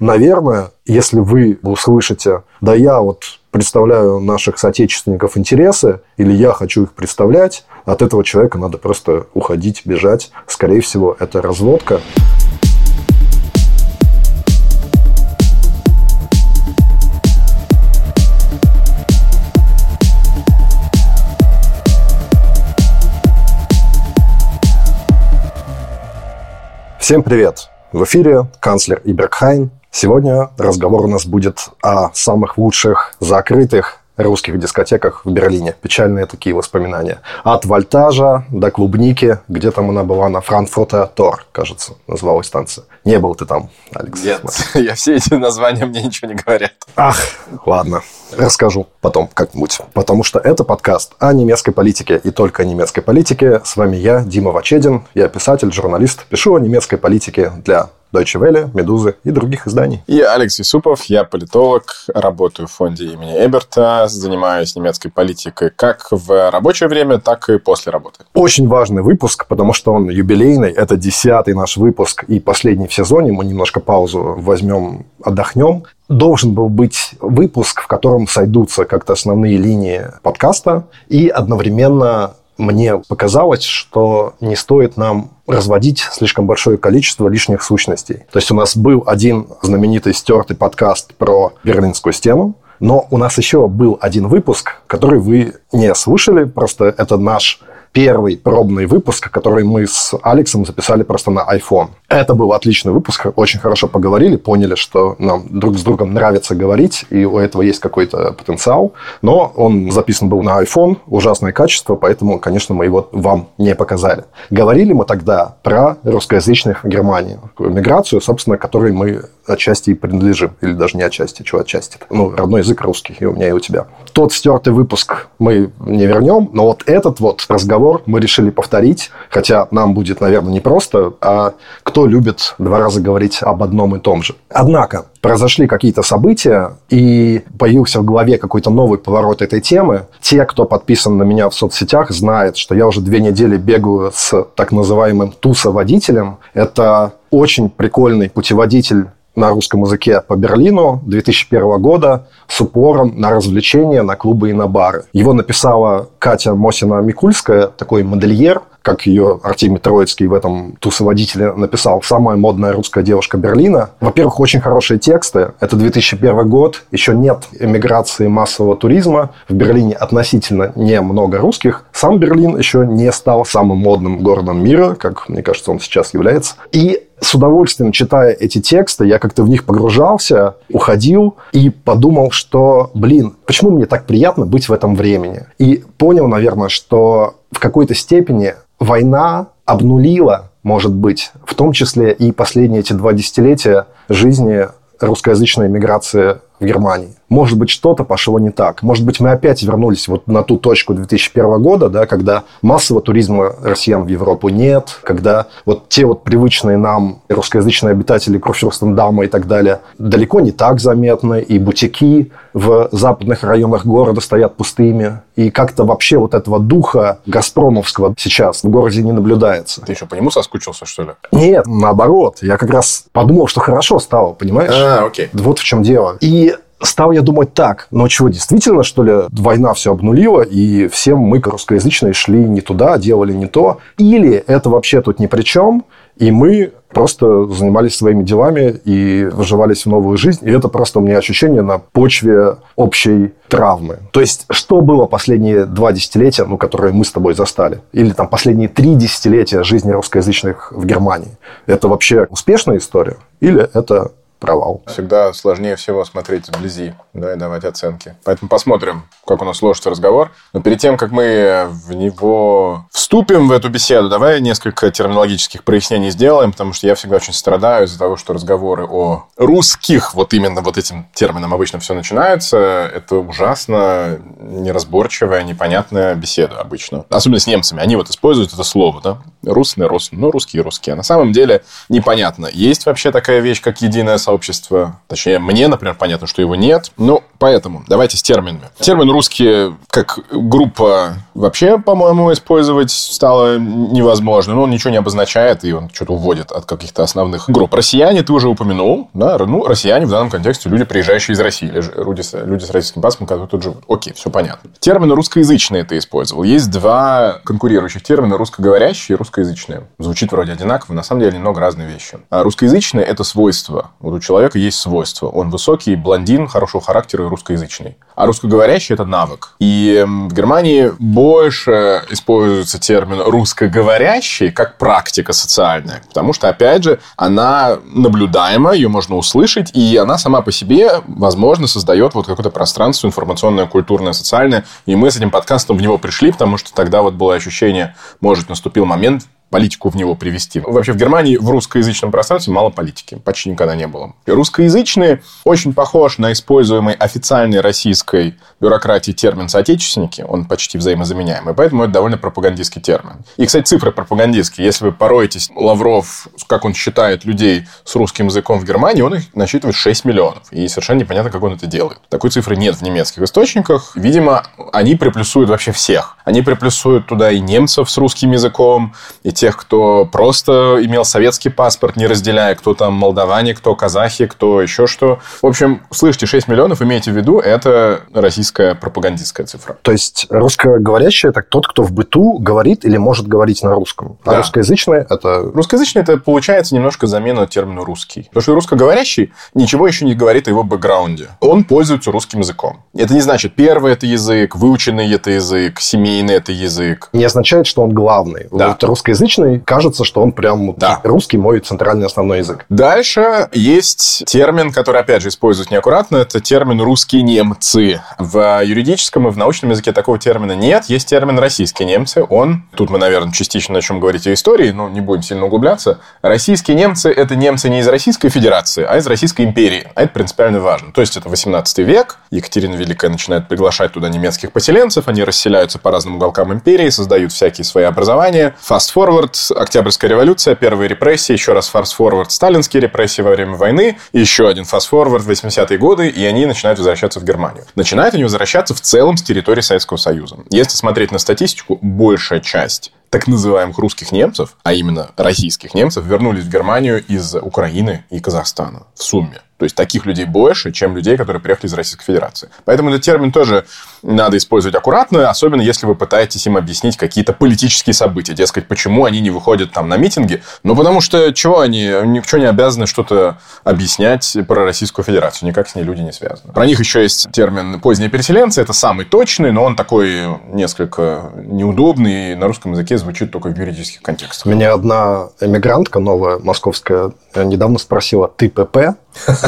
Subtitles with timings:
[0.00, 6.92] Наверное, если вы услышите, да я вот представляю наших соотечественников интересы, или я хочу их
[6.92, 10.32] представлять, от этого человека надо просто уходить, бежать.
[10.46, 12.02] Скорее всего, это разводка.
[27.00, 27.70] Всем привет!
[27.92, 29.70] В эфире канцлер Иберхайн.
[29.98, 35.74] Сегодня разговор у нас будет о самых лучших закрытых русских дискотеках в Берлине.
[35.80, 37.22] Печальные такие воспоминания.
[37.44, 42.84] От Вольтажа до Клубники, где там она была, на Франкфурте Тор, кажется, называлась станция.
[43.06, 44.22] Не был ты там, Алекс?
[44.22, 44.42] Нет,
[44.74, 46.72] я все эти названия мне ничего не говорят.
[46.94, 47.16] Ах,
[47.64, 48.02] ладно,
[48.36, 49.80] расскажу потом как-нибудь.
[49.94, 53.62] Потому что это подкаст о немецкой политике и только о немецкой политике.
[53.64, 55.06] С вами я, Дима Вачедин.
[55.14, 56.26] Я писатель, журналист.
[56.26, 60.02] Пишу о немецкой политике для Deutsche Welle, Медузы и других изданий.
[60.06, 66.50] И Алекс Юсупов, я политолог, работаю в фонде имени Эберта, занимаюсь немецкой политикой как в
[66.50, 68.24] рабочее время, так и после работы.
[68.34, 70.72] Очень важный выпуск, потому что он юбилейный.
[70.72, 73.32] Это десятый наш выпуск и последний в сезоне.
[73.32, 75.84] Мы немножко паузу возьмем, отдохнем.
[76.08, 83.62] Должен был быть выпуск, в котором сойдутся как-то основные линии подкаста и одновременно мне показалось,
[83.62, 88.24] что не стоит нам разводить слишком большое количество лишних сущностей.
[88.30, 93.38] То есть у нас был один знаменитый стертый подкаст про Берлинскую стену, но у нас
[93.38, 97.60] еще был один выпуск, который вы не слушали, просто это наш
[97.92, 101.88] первый пробный выпуск, который мы с Алексом записали просто на iPhone.
[102.08, 107.04] Это был отличный выпуск, очень хорошо поговорили, поняли, что нам друг с другом нравится говорить,
[107.10, 108.92] и у этого есть какой-то потенциал.
[109.22, 114.24] Но он записан был на iPhone, ужасное качество, поэтому, конечно, мы его вам не показали.
[114.50, 120.72] Говорили мы тогда про русскоязычных в Германии, миграцию, собственно, которой мы отчасти и принадлежим, или
[120.72, 121.98] даже не отчасти, что отчасти.
[122.10, 123.86] Ну, родной язык русский, и у меня, и у тебя.
[124.12, 129.66] Тот стертый выпуск мы не вернем, но вот этот вот разговор мы решили повторить, хотя
[129.70, 134.22] нам будет, наверное, не просто, а кто любит два раза говорить об одном и том
[134.22, 134.34] же.
[134.50, 140.06] Однако, произошли какие-то события, и появился в голове какой-то новый поворот этой темы.
[140.20, 144.44] Те, кто подписан на меня в соцсетях, знают, что я уже две недели бегаю с
[144.54, 146.38] так называемым туса-водителем.
[146.52, 154.02] Это очень прикольный путеводитель на русском языке по Берлину 2001 года с упором на развлечения,
[154.02, 155.04] на клубы и на бары.
[155.12, 162.36] Его написала Катя Мосина-Микульская, такой модельер, как ее Артемий Троицкий в этом «Тусоводителе» написал, самая
[162.36, 163.90] модная русская девушка Берлина.
[163.98, 165.54] Во-первых, очень хорошие тексты.
[165.58, 166.84] Это 2001 год.
[166.92, 169.30] Еще нет эмиграции массового туризма.
[169.48, 171.82] В Берлине относительно немного русских.
[171.92, 176.54] Сам Берлин еще не стал самым модным городом мира, как, мне кажется, он сейчас является.
[176.70, 182.90] И с удовольствием читая эти тексты, я как-то в них погружался, уходил и подумал, что,
[182.94, 185.46] блин, почему мне так приятно быть в этом времени?
[185.58, 192.32] И понял, наверное, что в какой-то степени война обнулила, может быть, в том числе и
[192.32, 194.68] последние эти два десятилетия жизни
[195.00, 197.14] русскоязычной миграции в Германии.
[197.28, 198.82] Может быть, что-то пошло не так.
[198.82, 203.52] Может быть, мы опять вернулись вот на ту точку 2001 года, да, когда массового туризма
[203.62, 209.46] россиян в Европу нет, когда вот те вот привычные нам русскоязычные обитатели Курфюрстендама и так
[209.46, 215.84] далее далеко не так заметны, и бутики в западных районах города стоят пустыми, и как-то
[215.84, 219.82] вообще вот этого духа газпромовского сейчас в городе не наблюдается.
[219.82, 221.10] Ты еще по нему соскучился, что ли?
[221.32, 222.38] Нет, наоборот.
[222.40, 224.72] Я как раз подумал, что хорошо стало, понимаешь?
[224.72, 225.28] А, окей.
[225.32, 226.16] Вот в чем дело.
[226.20, 231.14] И стал я думать так, ну чего, действительно, что ли, война все обнулила, и все
[231.14, 233.78] мы, русскоязычные, шли не туда, делали не то?
[233.98, 235.84] Или это вообще тут ни при чем,
[236.16, 240.48] и мы просто занимались своими делами и вживались в новую жизнь.
[240.48, 243.98] И это просто у меня ощущение на почве общей травмы.
[244.12, 247.80] То есть, что было последние два десятилетия, ну, которые мы с тобой застали?
[247.92, 251.36] Или там последние три десятилетия жизни русскоязычных в Германии?
[251.66, 253.18] Это вообще успешная история?
[253.40, 254.82] Или это провал.
[254.86, 258.16] Всегда сложнее всего смотреть вблизи, да, и давать оценки.
[258.24, 260.32] Поэтому посмотрим, как у нас сложится разговор.
[260.52, 266.10] Но перед тем, как мы в него вступим, в эту беседу, давай несколько терминологических прояснений
[266.10, 270.60] сделаем, потому что я всегда очень страдаю из-за того, что разговоры о русских, вот именно
[270.60, 272.58] вот этим термином обычно все начинается.
[272.92, 277.04] Это ужасно неразборчивая, непонятная беседа обычно.
[277.08, 277.80] Особенно с немцами.
[277.80, 279.18] Они вот используют это слово, да?
[279.44, 280.94] Русный, рус, ну, русские, русские.
[280.94, 282.48] А на самом деле непонятно.
[282.52, 286.90] Есть вообще такая вещь, как единое сообщества, точнее, мне, например, понятно, что его нет.
[286.96, 288.68] Ну, поэтому давайте с терминами.
[288.80, 294.54] Термин русские как группа вообще, по-моему, использовать стало невозможно.
[294.54, 297.72] Ну, он ничего не обозначает, и он что-то уводит от каких-то основных групп.
[297.74, 301.82] Россияне ты уже упомянул, да, ну, россияне в данном контексте люди, приезжающие из России, или
[302.02, 303.84] люди, люди с российским паспортом, которые тут живут.
[303.88, 304.70] Окей, все понятно.
[304.80, 306.42] Термины русскоязычные ты использовал.
[306.42, 309.88] Есть два конкурирующих термина русскоговорящие и русскоязычные.
[309.98, 312.18] Звучит вроде одинаково, на самом деле немного разные вещи.
[312.30, 313.90] А русскоязычные– это свойство.
[314.00, 315.28] Вот у человека есть свойство.
[315.28, 317.96] Он высокий, блондин, хорошего характера и русскоязычный.
[318.16, 319.50] А русскоговорящий– это навык.
[319.58, 326.02] И в Германии больше используется термин русскоговорящий как практика социальная.
[326.08, 331.66] Потому что, опять же, она наблюдаема, ее можно услышать, и она сама по себе, возможно,
[331.66, 334.64] создает вот какое-то пространство информационное, культурное, социальное.
[334.86, 338.48] И мы с этим подкастом в него пришли, потому что тогда вот было ощущение, может,
[338.48, 340.60] наступил момент, политику в него привести.
[340.60, 343.16] Вообще в Германии в русскоязычном пространстве мало политики.
[343.16, 344.14] Почти никогда не было.
[344.26, 350.24] И русскоязычные очень похож на используемый официальной российской бюрократии термин «соотечественники».
[350.26, 351.54] Он почти взаимозаменяемый.
[351.54, 353.24] Поэтому это довольно пропагандистский термин.
[353.36, 354.66] И, кстати, цифры пропагандистские.
[354.66, 359.34] Если вы пороетесь, Лавров, как он считает людей с русским языком в Германии, он их
[359.34, 360.52] насчитывает 6 миллионов.
[360.52, 362.00] И совершенно непонятно, как он это делает.
[362.08, 363.92] Такой цифры нет в немецких источниках.
[363.94, 366.16] Видимо, они приплюсуют вообще всех.
[366.24, 371.96] Они приплюсуют туда и немцев с русским языком, и тех, кто просто имел советский паспорт,
[371.96, 375.20] не разделяя, кто там молдаване, кто казахи, кто еще что.
[375.42, 379.76] В общем, слышите, 6 миллионов, имейте в виду, это российская пропагандистская цифра.
[379.82, 384.18] То есть русскоговорящий– это тот, кто в быту говорит или может говорить на русском.
[384.24, 384.36] А да.
[384.38, 385.50] русскоязычный– это...
[385.54, 388.22] Русскоязычный– это получается немножко замена термину «русский».
[388.24, 391.28] Потому что русскоговорящий ничего еще не говорит о его бэкграунде.
[391.40, 392.84] Он пользуется русским языком.
[392.96, 397.10] Это не значит, первый– это язык, выученный– это язык, семейный– это язык.
[397.12, 398.46] Не означает, что он главный.
[398.50, 398.68] Да.
[398.68, 401.00] Вот русскоязычный русскоязычный, кажется, что он прям да.
[401.02, 402.64] русский мой центральный основной язык.
[402.68, 406.18] Дальше есть термин, который, опять же, используют неаккуратно.
[406.18, 408.00] Это термин «русские немцы».
[408.18, 410.84] В юридическом и в научном языке такого термина нет.
[410.88, 412.24] Есть термин «российские немцы».
[412.28, 415.98] Он, тут мы, наверное, частично начнем говорить о истории, но не будем сильно углубляться.
[416.22, 419.88] Российские немцы– это немцы не из Российской Федерации, а из Российской империи.
[419.94, 420.92] А это принципиально важно.
[420.92, 422.18] То есть, это 18 век.
[422.30, 425.08] Екатерина Великая начинает приглашать туда немецких поселенцев.
[425.08, 428.54] Они расселяются по разным уголкам империи, создают всякие свои образования.
[428.96, 434.46] Forward форвард, Октябрьская революция, первые репрессии, еще раз фаст-форвард, сталинские репрессии во время войны, еще
[434.46, 437.64] один фаст-форвард, 80-е годы, и они начинают возвращаться в Германию.
[437.76, 440.36] Начинают они возвращаться в целом с территории Советского Союза.
[440.50, 446.44] Если смотреть на статистику, большая часть так называемых русских немцев, а именно российских немцев, вернулись
[446.44, 449.40] в Германию из Украины и Казахстана в сумме.
[449.58, 452.50] То есть таких людей больше, чем людей, которые приехали из Российской Федерации.
[452.64, 453.64] Поэтому этот термин тоже
[454.02, 458.34] надо использовать аккуратно, особенно если вы пытаетесь им объяснить какие-то политические события.
[458.34, 460.42] Дескать, почему они не выходят там на митинги?
[460.62, 461.90] Ну, потому что чего они?
[462.04, 465.48] Ни в чем не обязаны что-то объяснять про Российскую Федерацию.
[465.48, 466.52] Никак с ней люди не связаны.
[466.52, 468.60] Про них еще есть термин «поздние переселенцы».
[468.60, 472.34] Это самый точный, но он такой несколько неудобный.
[472.36, 474.46] На русском языке звучит только в юридических контекстах.
[474.46, 478.96] Меня одна эмигрантка новая, московская, недавно спросила, ты ПП?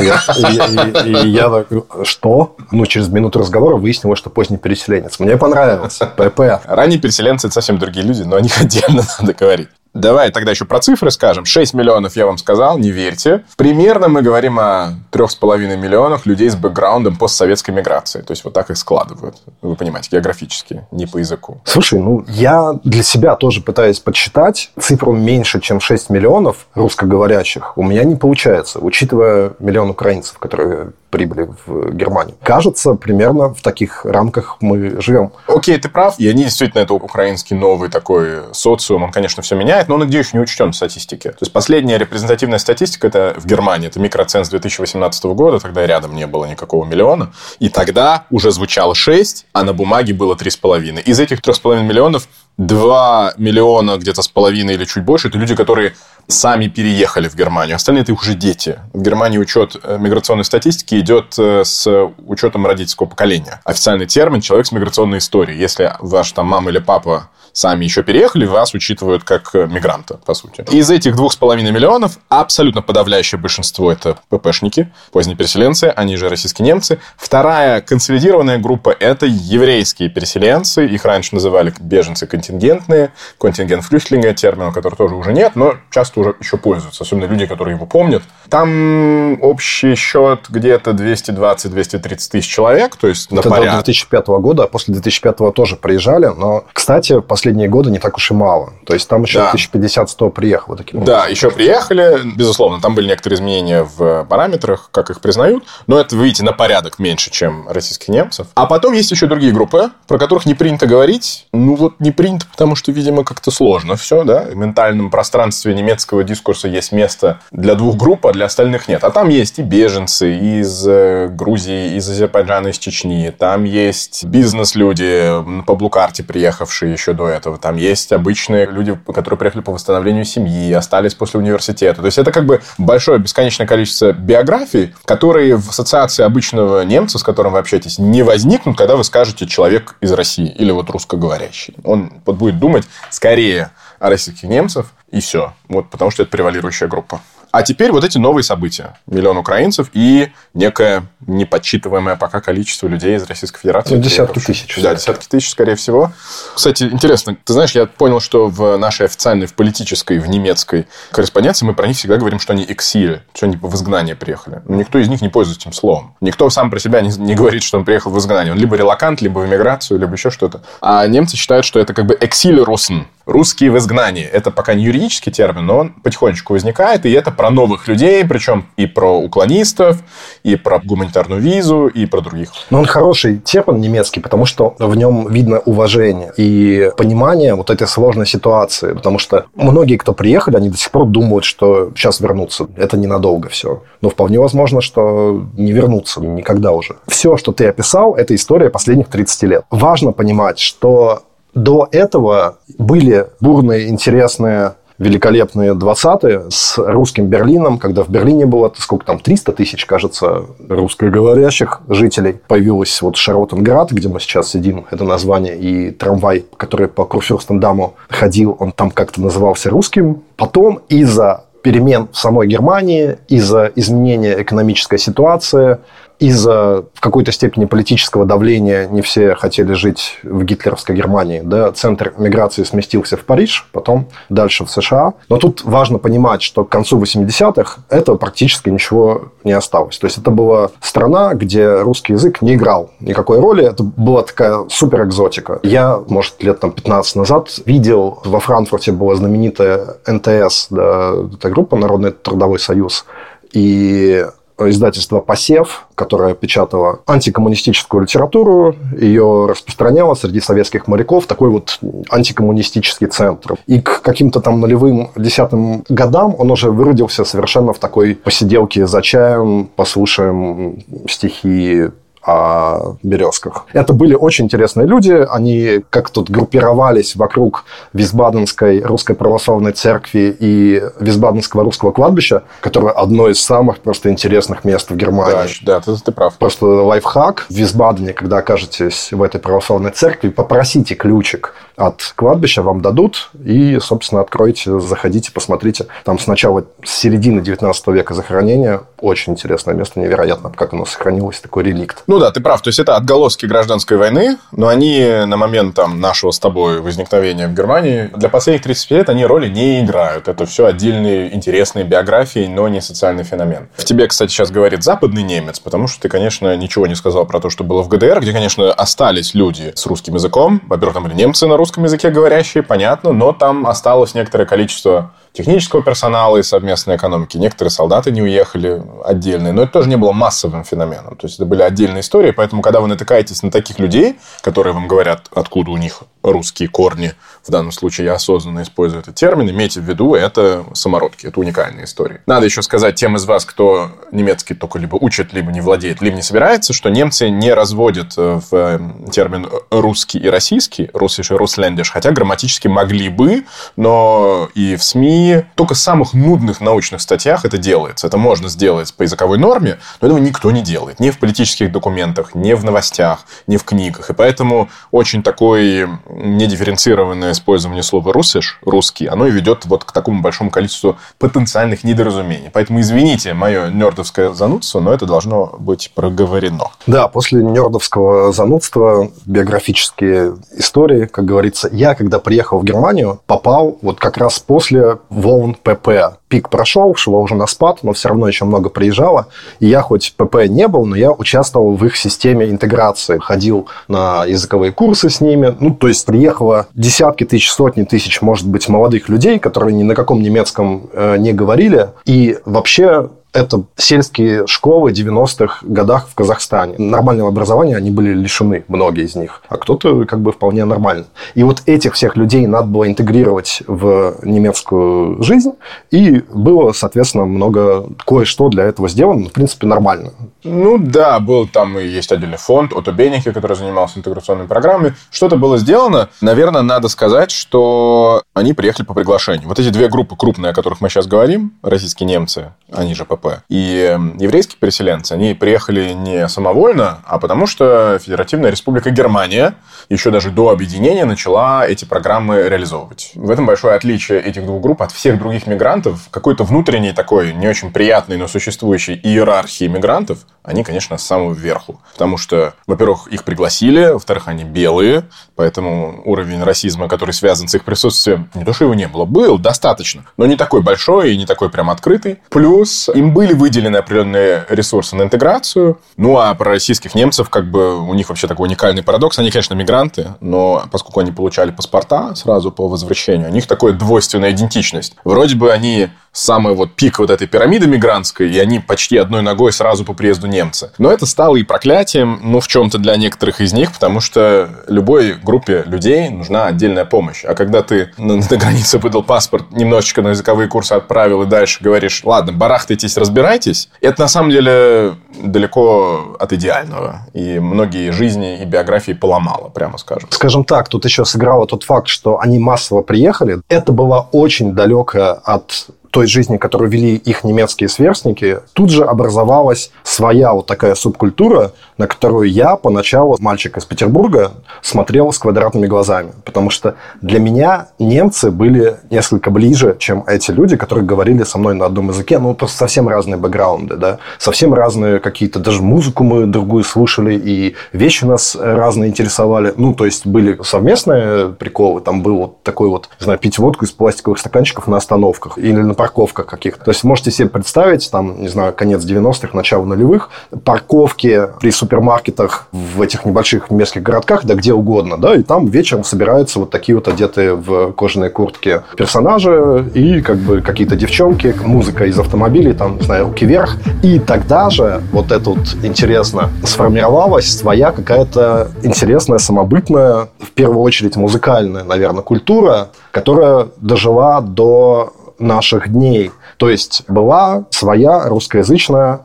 [0.03, 1.65] И я
[2.05, 2.56] что?
[2.71, 5.19] Ну, через минуту разговора выяснилось, что поздний переселенец.
[5.19, 6.06] Мне понравился.
[6.06, 6.41] ПП.
[6.65, 9.69] Ранние переселенцы– это совсем другие люди, но о них отдельно надо говорить.
[9.94, 11.44] Давай тогда еще про цифры скажем.
[11.44, 13.44] 6 миллионов, я вам сказал, не верьте.
[13.56, 18.23] Примерно мы говорим о 3,5 миллионах людей с бэкграундом постсоветской миграции.
[18.23, 19.37] То есть вот так их складывают.
[19.62, 21.61] Вы понимаете, географически, не по языку.
[21.64, 24.70] Слушай, ну я для себя тоже пытаюсь подсчитать.
[24.79, 31.49] Цифру меньше, чем 6 миллионов русскоговорящих у меня не получается, учитывая миллион украинцев, которые прибыли
[31.67, 32.37] в Германию.
[32.43, 35.33] Кажется, примерно в таких рамках мы живем.
[35.47, 36.19] Окей, ты прав.
[36.19, 40.19] И они действительно, это украинский новый такой социум, он, конечно, все меняет, но он нигде
[40.19, 41.31] еще не учтен в статистике.
[41.31, 43.88] То есть, последняя репрезентативная статистика это в Германии.
[43.88, 47.33] Это микроценз 2018 года, тогда рядом не было никакого миллиона.
[47.59, 51.03] И тогда уже звучало 6, а на бумаге было 3,5.
[51.03, 55.95] Из этих 3,5 миллионов 2 миллиона где-то с половиной или чуть больше, это люди, которые
[56.27, 57.77] сами переехали в Германию.
[57.77, 58.79] Остальные это уже дети.
[58.93, 61.88] В Германии учет э, миграционной статистики идет э, с
[62.27, 63.61] учетом родительского поколения.
[63.65, 65.59] Официальный термин человек с миграционной историей.
[65.59, 70.35] Если ваш там мама или папа сами еще переехали, вас учитывают как э, мигранта, по
[70.35, 70.67] сути.
[70.71, 76.29] Из этих двух с половиной миллионов абсолютно подавляющее большинство это ППшники, поздние переселенцы, они же
[76.29, 76.99] российские немцы.
[77.17, 84.73] Вторая консолидированная группа это еврейские переселенцы, их раньше называли беженцы континента контингентные, контингент флюхтлинга, термин,
[84.73, 88.23] который тоже уже нет, но часто уже еще пользуются, особенно люди, которые его помнят.
[88.49, 93.81] Там общий счет где-то 220-230 тысяч человек, то есть на Это порядок.
[93.81, 98.31] до 2005 года, а после 2005 тоже приезжали, но, кстати, последние годы не так уж
[98.31, 98.73] и мало.
[98.87, 99.52] То есть там еще да.
[99.52, 101.23] 1050-100 приехало таким образом.
[101.23, 106.17] Да, еще приехали, безусловно, там были некоторые изменения в параметрах, как их признают, но это,
[106.17, 108.47] видите, на порядок меньше, чем российских немцев.
[108.55, 111.47] А потом есть еще другие группы, про которых не принято говорить.
[111.52, 114.42] Ну вот не принято, потому что, видимо, как-то сложно все, да.
[114.42, 119.04] В ментальном пространстве немецкого дискурса есть место для двух групп, а для остальных нет.
[119.04, 123.33] А там есть и беженцы из э, Грузии, из Азербайджана, из Чечни.
[123.37, 127.59] Там есть бизнес-люди по блукарте приехавшие еще до этого.
[127.59, 132.00] Там есть обычные люди, которые приехали по восстановлению семьи, остались после университета.
[132.00, 137.23] То есть это как бы большое бесконечное количество биографий, которые в ассоциации обычного немца, с
[137.23, 141.75] которым вы общаетесь, не возникнут, когда вы скажете человек из России или вот русскоговорящий.
[141.85, 145.54] Он будет думать скорее о российских немцев, и все.
[145.68, 147.20] Вот, потому что это превалирующая группа.
[147.50, 148.99] А теперь вот эти новые события.
[149.07, 153.95] Миллион украинцев и некое неподсчитываемое пока количество людей из Российской Федерации.
[153.95, 154.78] Ну, десятки тысяч.
[154.83, 156.12] Да, десятки тысяч, скорее всего.
[156.55, 161.64] Кстати, интересно, ты знаешь, я понял, что в нашей официальной, в политической, в немецкой корреспонденции
[161.64, 164.62] мы про них всегда говорим, что они эксили, что они в изгнание приехали.
[164.67, 166.14] Но никто из них не пользуется этим словом.
[166.21, 168.52] Никто сам про себя не, не говорит, что он приехал в изгнание.
[168.52, 170.62] Он либо релакант, либо в эмиграцию, либо еще что-то.
[170.81, 173.07] А немцы считают, что это как бы эксиль русен.
[173.28, 174.25] Русские в изгнании.
[174.25, 178.68] Это пока не юридический термин, но он потихонечку возникает, и это про новых людей, причем
[178.78, 179.99] и про уклонистов,
[180.44, 182.50] и про гуманитарную визу, и про других.
[182.70, 187.87] Но он хороший термин немецкий, потому что в нем видно уважение и понимание вот этой
[187.87, 188.94] сложной ситуации.
[188.94, 192.66] Потому что многие, кто приехали, они до сих пор думают, что сейчас вернутся.
[192.78, 193.82] Это ненадолго все.
[194.00, 196.97] Но вполне возможно, что не вернутся никогда уже.
[197.06, 199.64] Все, что ты описал, это история последних 30 лет.
[199.68, 201.25] Важно понимать, что
[201.62, 209.07] до этого были бурные, интересные великолепные 20-е с русским Берлином, когда в Берлине было, сколько
[209.07, 212.41] там, 300 тысяч, кажется, русскоговорящих жителей.
[212.49, 218.57] Появилась вот Шаротенград, где мы сейчас сидим, это название, и трамвай, который по Курфюрстендаму ходил,
[218.59, 220.23] он там как-то назывался русским.
[220.37, 225.79] Потом из-за перемен в самой Германии, из-за изменения экономической ситуации,
[226.19, 231.43] из-за в какой-то степени политического давления не все хотели жить в гитлеровской Германии.
[231.45, 231.71] Да?
[231.73, 235.15] Центр миграции сместился в Париж, потом дальше в США.
[235.29, 239.99] Но тут важно понимать, что к концу 80-х этого практически ничего не осталось.
[239.99, 243.65] То есть это была страна, где русский язык не играл никакой роли.
[243.65, 245.61] Это была такая супер экзотика.
[245.63, 251.77] Я, может, лет там 15 назад видел, во Франкфурте была знаменитая НТС, да, эта группа
[251.77, 253.05] Народный трудовой союз.
[253.53, 254.27] И
[254.61, 261.79] издательство «Посев», которое печатало антикоммунистическую литературу, ее распространяло среди советских моряков, такой вот
[262.11, 263.57] антикоммунистический центр.
[263.67, 269.03] И к каким-то там нулевым десятым годам он уже выродился совершенно в такой посиделке за
[269.03, 271.91] чаем, послушаем стихи
[272.23, 273.67] о березках.
[273.73, 275.13] Это были очень интересные люди.
[275.31, 283.29] Они как тут группировались вокруг Висбаденской русской православной церкви и Висбаденского русского кладбища, которое одно
[283.29, 285.49] из самых просто интересных мест в Германии.
[285.63, 286.37] Да, да ты, ты прав.
[286.37, 287.47] Просто лайфхак.
[287.49, 293.79] В Висбадене, когда окажетесь в этой православной церкви, попросите ключик от кладбища вам дадут, и,
[293.81, 295.87] собственно, откройте, заходите, посмотрите.
[296.05, 298.83] Там сначала с середины 19 века захоронения.
[299.01, 302.03] Очень интересное место, невероятно, как оно сохранилось, такой реликт.
[302.09, 302.62] Ну да, ты прав.
[302.62, 307.47] То есть, это отголоски гражданской войны, но они на момент там, нашего с тобой возникновения
[307.49, 310.27] в Германии для последних 30 лет они роли не играют.
[310.27, 313.69] Это все отдельные интересные биографии, но не социальный феномен.
[313.77, 317.41] В тебе, кстати, сейчас говорит западный немец, потому что ты, конечно, ничего не сказал про
[317.41, 320.62] то, что было в ГДР, где, конечно, остались люди с русским языком.
[320.67, 325.82] Во-первых, там были немцы на русском языке говорящие, понятно, но там осталось некоторое количество технического
[325.82, 327.37] персонала и совместной экономики.
[327.37, 331.16] Некоторые солдаты не уехали отдельные, но это тоже не было массовым феноменом.
[331.16, 334.88] То есть это были отдельные истории, поэтому когда вы натыкаетесь на таких людей, которые вам
[334.88, 337.14] говорят, откуда у них русские корни,
[337.49, 341.87] в данном случае я осознанно использую этот термин, имейте в виду, это самородки, это уникальные
[341.87, 342.21] истории.
[342.26, 346.17] Надо еще сказать тем из вас, кто немецкий только либо учит, либо не владеет, либо
[346.17, 351.90] не собирается, что немцы не разводят э, в э, термин русский и российский, русский руслендиш,
[351.90, 353.45] хотя грамматически могли бы,
[353.76, 358.07] но и в СМИ только в самых нудных научных статьях это делается.
[358.07, 361.00] Это можно сделать по языковой норме, но этого никто не делает.
[361.00, 364.11] Ни в политических документах, ни в новостях, ни в книгах.
[364.11, 370.21] И поэтому очень такой недифференцированное использование слова «русиш», «русский», оно и ведет вот к такому
[370.21, 372.50] большому количеству потенциальных недоразумений.
[372.52, 376.71] Поэтому извините мое нердовское занудство, но это должно быть проговорено.
[376.87, 381.68] Да, после нердовского занудства биографические истории, как говорится.
[381.73, 387.20] Я, когда приехал в Германию, попал вот как раз после волн ПП пик прошел, шло
[387.20, 389.28] уже на спад, но все равно еще много приезжало.
[389.61, 393.18] И я хоть ПП не был, но я участвовал в их системе интеграции.
[393.18, 395.56] Ходил на языковые курсы с ними.
[395.61, 399.94] Ну, то есть приехало десятки тысяч, сотни тысяч, может быть, молодых людей, которые ни на
[399.94, 401.88] каком немецком э, не говорили.
[402.04, 403.08] И вообще
[403.38, 406.75] это сельские школы 90-х годах в Казахстане.
[406.78, 409.42] Нормального образования они были лишены, многие из них.
[409.49, 411.07] А кто-то как бы вполне нормально.
[411.35, 415.52] И вот этих всех людей надо было интегрировать в немецкую жизнь.
[415.90, 419.28] И было, соответственно, много кое-что для этого сделано.
[419.28, 420.12] В принципе, нормально.
[420.45, 424.95] Ну да, был там и есть отдельный фонд от Бенихи, который занимался интеграционными программами.
[425.11, 426.09] Что-то было сделано.
[426.21, 429.49] Наверное, надо сказать, что они приехали по приглашению.
[429.49, 433.27] Вот эти две группы крупные, о которых мы сейчас говорим, российские немцы, они же ПП,
[433.49, 439.54] и эм, еврейские переселенцы, они приехали не самовольно, а потому что Федеративная Республика Германия
[439.88, 443.12] еще даже до объединения начала эти программы реализовывать.
[443.14, 446.08] В этом большое отличие этих двух групп от всех других мигрантов.
[446.11, 451.80] Какой-то внутренний такой, не очень приятный, но существующий иерархии мигрантов, они, конечно, с самого верху.
[451.92, 455.04] Потому что, во-первых, их пригласили, во-вторых, они белые,
[455.37, 459.38] поэтому уровень расизма, который связан с их присутствием, не то, что его не было, был
[459.38, 462.18] достаточно, но не такой большой и не такой прям открытый.
[462.30, 465.79] Плюс им были выделены определенные ресурсы на интеграцию.
[465.97, 469.19] Ну, а про российских немцев, как бы, у них вообще такой уникальный парадокс.
[469.19, 474.31] Они, конечно, мигранты, но поскольку они получали паспорта сразу по возвращению, у них такая двойственная
[474.31, 474.95] идентичность.
[475.05, 479.53] Вроде бы они самый вот пик вот этой пирамиды мигрантской, и они почти одной ногой
[479.53, 480.71] сразу по приезду немцы.
[480.79, 485.15] Но это стало и проклятием, ну, в чем-то для некоторых из них, потому что любой
[485.15, 487.25] группе людей нужна отдельная помощь.
[487.25, 491.62] А когда ты на, на границе выдал паспорт, немножечко на языковые курсы отправил и дальше
[491.62, 497.07] говоришь, ладно, барахтайтесь, разбирайтесь, это на самом деле далеко от идеального.
[497.15, 500.09] И многие жизни и биографии поломало, прямо скажем.
[500.11, 503.41] Скажем так, тут еще сыграло тот факт, что они массово приехали.
[503.49, 509.71] Это было очень далеко от той жизни, которую вели их немецкие сверстники, тут же образовалась
[509.83, 516.12] своя вот такая субкультура, на которую я поначалу, мальчик из Петербурга, смотрел с квадратными глазами.
[516.25, 521.54] Потому что для меня немцы были несколько ближе, чем эти люди, которые говорили со мной
[521.54, 522.18] на одном языке.
[522.18, 523.99] Ну, просто совсем разные бэкграунды, да.
[524.18, 529.54] Совсем разные какие-то, даже музыку мы другую слушали, и вещи нас разные интересовали.
[529.56, 531.80] Ну, то есть, были совместные приколы.
[531.80, 535.38] Там был вот такой вот, не знаю, пить водку из пластиковых стаканчиков на остановках.
[535.38, 536.64] Или на парковках каких-то.
[536.64, 540.11] То есть, можете себе представить, там, не знаю, конец 90-х, начало нулевых,
[540.44, 545.85] парковки при супермаркетах в этих небольших немецких городках, да где угодно, да, и там вечером
[545.85, 551.85] собираются вот такие вот одетые в кожаные куртки персонажи и как бы какие-то девчонки, музыка
[551.85, 553.57] из автомобилей, там, не знаю, руки вверх.
[553.83, 560.97] И тогда же, вот это вот интересно, сформировалась своя какая-то интересная, самобытная, в первую очередь
[560.97, 566.13] музыкальная, наверное, культура, которая дожила до наших дней.
[566.39, 569.00] То есть была своя русскоязычная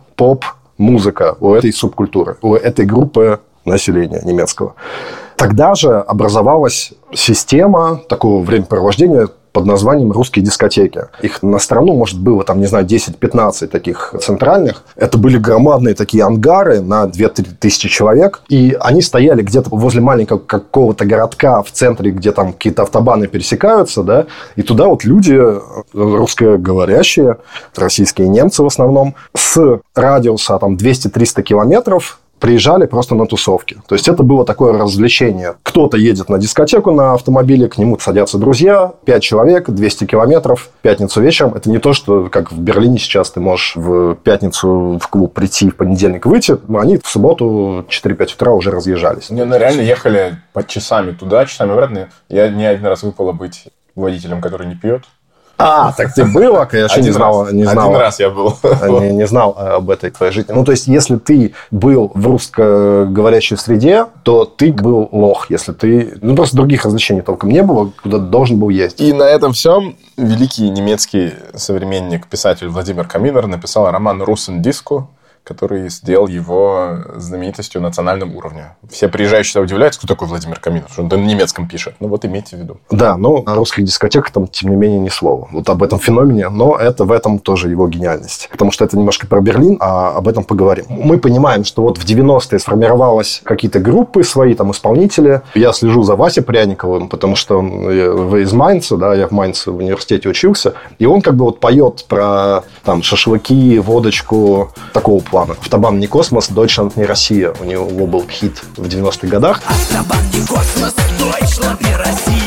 [0.78, 4.76] поп-музыка у этой субкультуры, у этой группы населения немецкого.
[5.38, 11.06] Тогда же образовалась система такого времяпровождения под названием «Русские дискотеки».
[11.22, 14.84] Их на страну, может, было, там, не знаю, 10-15 таких центральных.
[14.96, 18.42] Это были громадные такие ангары на 2-3 тысячи человек.
[18.50, 24.04] И они стояли где-то возле маленького какого-то городка в центре, где там какие-то автобаны пересекаются,
[24.04, 25.40] да, и туда вот люди
[25.94, 27.38] русскоговорящие,
[27.76, 33.78] российские немцы в основном, с радиуса там 200-300 километров приезжали просто на тусовки.
[33.88, 35.54] То есть это было такое развлечение.
[35.64, 41.22] Кто-то едет на дискотеку на автомобиле, к нему садятся друзья, 5 человек, 200 километров, пятницу
[41.22, 41.54] вечером.
[41.54, 45.70] Это не то, что как в Берлине сейчас ты можешь в пятницу в клуб прийти,
[45.70, 46.58] в понедельник выйти.
[46.76, 49.30] Они в субботу 4-5 утра уже разъезжались.
[49.30, 52.10] Не, ну реально ехали под часами туда, часами обратно.
[52.28, 55.06] Я не один раз выпало быть водителем, который не пьет.
[55.58, 57.48] А, так ты был, а я еще не знал.
[57.52, 58.58] Не знал Один раз я был.
[59.02, 60.52] Не, не знал об этой твоей жизни.
[60.52, 65.50] Ну, то есть, если ты был в русскоговорящей среде, то ты был лох.
[65.50, 66.18] Если ты...
[66.22, 69.00] Ну, просто других развлечений толком не было, куда должен был есть.
[69.00, 75.08] И на этом всем великий немецкий современник, писатель Владимир Каминер написал роман «Руссен Диско»,
[75.44, 78.76] который сделал его знаменитостью на национальном уровне.
[78.90, 81.96] Все приезжающие удивляются, кто такой Владимир Каминов, что он на немецком пишет.
[82.00, 82.78] Ну вот имейте в виду.
[82.90, 85.48] Да, но о русских дискотеках там, тем не менее, ни слова.
[85.52, 88.50] Вот об этом феномене, но это в этом тоже его гениальность.
[88.52, 90.86] Потому что это немножко про Берлин, а об этом поговорим.
[90.90, 95.42] Мы понимаем, что вот в 90-е сформировалась какие-то группы свои, там, исполнители.
[95.56, 97.92] Я слежу за Васей Пряниковым, потому что он
[98.38, 102.06] из Майнца, да, я в Майнце в университете учился, и он как бы вот поет
[102.08, 105.56] про там шашлыки, водочку, такого плана.
[105.60, 107.54] Автобан не космос, Deutschland не Россия.
[107.60, 109.62] У него был хит в 90-х годах.
[109.66, 112.43] Автобан не космос, Deutschland не Россия.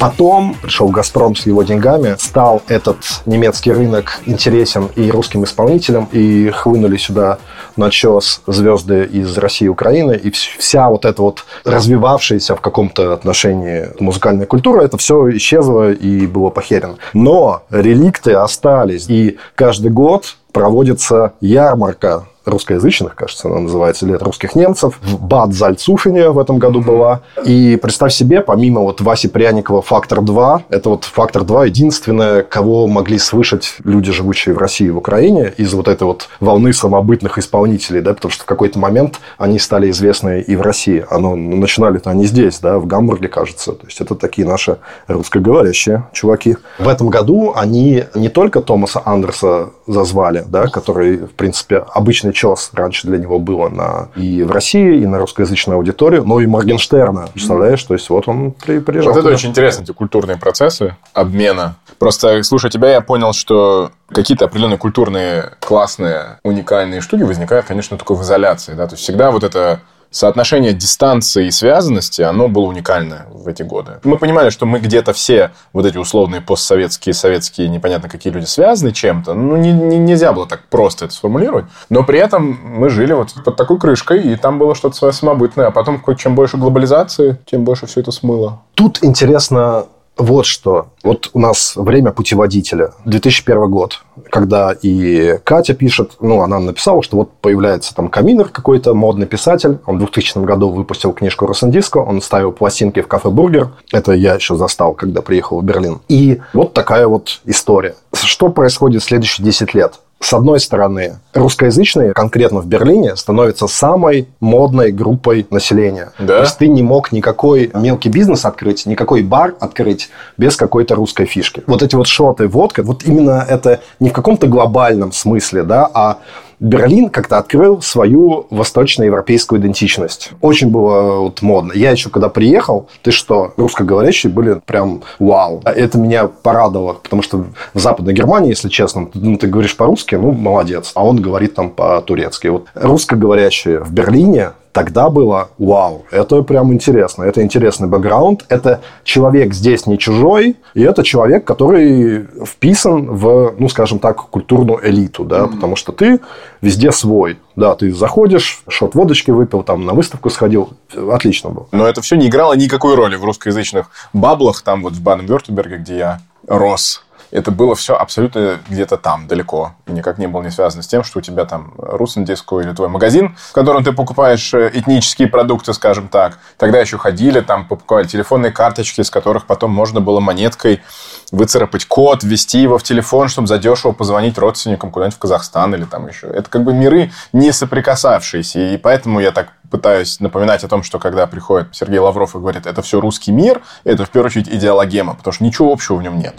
[0.00, 6.50] Потом пришел «Газпром» с его деньгами, стал этот немецкий рынок интересен и русским исполнителям, и
[6.50, 7.38] хлынули сюда
[7.74, 13.88] начес звезды из России и Украины, и вся вот эта вот развивавшаяся в каком-то отношении
[13.98, 16.96] музыкальная культура, это все исчезло и было похерено.
[17.12, 24.98] Но реликты остались, и каждый год проводится ярмарка русскоязычных, кажется, она называется, лет русских немцев.
[25.02, 27.20] В Бад Зальцуфене в этом году была.
[27.44, 32.86] И представь себе, помимо вот Васи Пряникова «Фактор 2», это вот «Фактор 2» единственное, кого
[32.86, 37.38] могли слышать люди, живущие в России и в Украине, из вот этой вот волны самобытных
[37.38, 41.04] исполнителей, да, потому что в какой-то момент они стали известны и в России.
[41.10, 43.72] Оно, ну, начинали-то они здесь, да, в Гамбурге, кажется.
[43.72, 46.56] То есть, это такие наши русскоговорящие чуваки.
[46.78, 52.70] В этом году они не только Томаса Андерса зазвали, да, который, в принципе, обычный чес
[52.72, 57.28] раньше для него было на, и в России, и на русскоязычную аудиторию, но и Моргенштерна,
[57.32, 57.82] представляешь?
[57.84, 59.12] То есть, вот он при, приезжал.
[59.12, 61.76] Вот это очень интересно, эти культурные процессы обмена.
[61.98, 68.14] Просто, слушай, тебя я понял, что какие-то определенные культурные, классные, уникальные штуки возникают, конечно, только
[68.14, 68.74] в изоляции.
[68.74, 68.86] Да?
[68.86, 74.00] То есть, всегда вот это соотношение дистанции и связанности, оно было уникальное в эти годы.
[74.04, 78.92] Мы понимали, что мы где-то все вот эти условные постсоветские, советские, непонятно какие люди связаны
[78.92, 79.34] чем-то.
[79.34, 81.66] Ну, не, не, нельзя было так просто это сформулировать.
[81.90, 85.66] Но при этом мы жили вот под такой крышкой, и там было что-то свое самобытное.
[85.66, 88.62] А потом, чем больше глобализации, тем больше все это смыло.
[88.74, 89.86] Тут интересно
[90.18, 90.88] вот что.
[91.02, 92.92] Вот у нас время путеводителя.
[93.04, 98.94] 2001 год, когда и Катя пишет, ну, она написала, что вот появляется там Каминер какой-то,
[98.94, 99.78] модный писатель.
[99.86, 103.70] Он в 2000 году выпустил книжку Russendisko, он ставил пластинки в кафе «Бургер».
[103.92, 106.00] Это я еще застал, когда приехал в Берлин.
[106.08, 107.94] И вот такая вот история.
[108.12, 110.00] Что происходит в следующие 10 лет?
[110.20, 116.12] С одной стороны, русскоязычные, конкретно в Берлине, становятся самой модной группой населения.
[116.18, 116.38] Да?
[116.38, 121.26] То есть ты не мог никакой мелкий бизнес открыть, никакой бар открыть без какой-то русской
[121.26, 121.62] фишки.
[121.66, 126.18] Вот эти вот шоты, водка, вот именно это не в каком-то глобальном смысле, да, а
[126.60, 130.32] Берлин как-то открыл свою восточноевропейскую идентичность.
[130.40, 131.72] Очень было вот модно.
[131.74, 135.62] Я еще когда приехал, ты что, русскоговорящие были прям вау.
[135.64, 140.32] Это меня порадовало, потому что в Западной Германии, если честно, ну, ты говоришь по-русски, ну,
[140.32, 140.92] молодец.
[140.94, 142.48] А он говорит там по-турецки.
[142.48, 149.52] Вот русскоговорящие в Берлине тогда было вау, это прям интересно, это интересный бэкграунд, это человек
[149.52, 155.40] здесь не чужой, и это человек, который вписан в, ну, скажем так, культурную элиту, да,
[155.40, 155.54] mm-hmm.
[155.54, 156.20] потому что ты
[156.60, 160.68] везде свой, да, ты заходишь, шот водочки выпил, там на выставку сходил,
[161.10, 161.66] отлично было.
[161.72, 165.96] Но это все не играло никакой роли в русскоязычных баблах, там вот в Баден-Вюртемберге, где
[165.96, 169.74] я рос это было все абсолютно где-то там, далеко.
[169.86, 172.88] И никак не было не связано с тем, что у тебя там Русендиско или твой
[172.88, 176.38] магазин, в котором ты покупаешь э, этнические продукты, скажем так.
[176.56, 180.82] Тогда еще ходили, там покупали телефонные карточки, с которых потом можно было монеткой
[181.30, 186.08] выцарапать код, ввести его в телефон, чтобы задешево позвонить родственникам куда-нибудь в Казахстан или там
[186.08, 186.26] еще.
[186.28, 188.74] Это как бы миры не соприкасавшиеся.
[188.74, 192.66] И поэтому я так пытаюсь напоминать о том, что когда приходит Сергей Лавров и говорит,
[192.66, 196.18] это все русский мир, это в первую очередь идеологема, потому что ничего общего в нем
[196.18, 196.34] нет.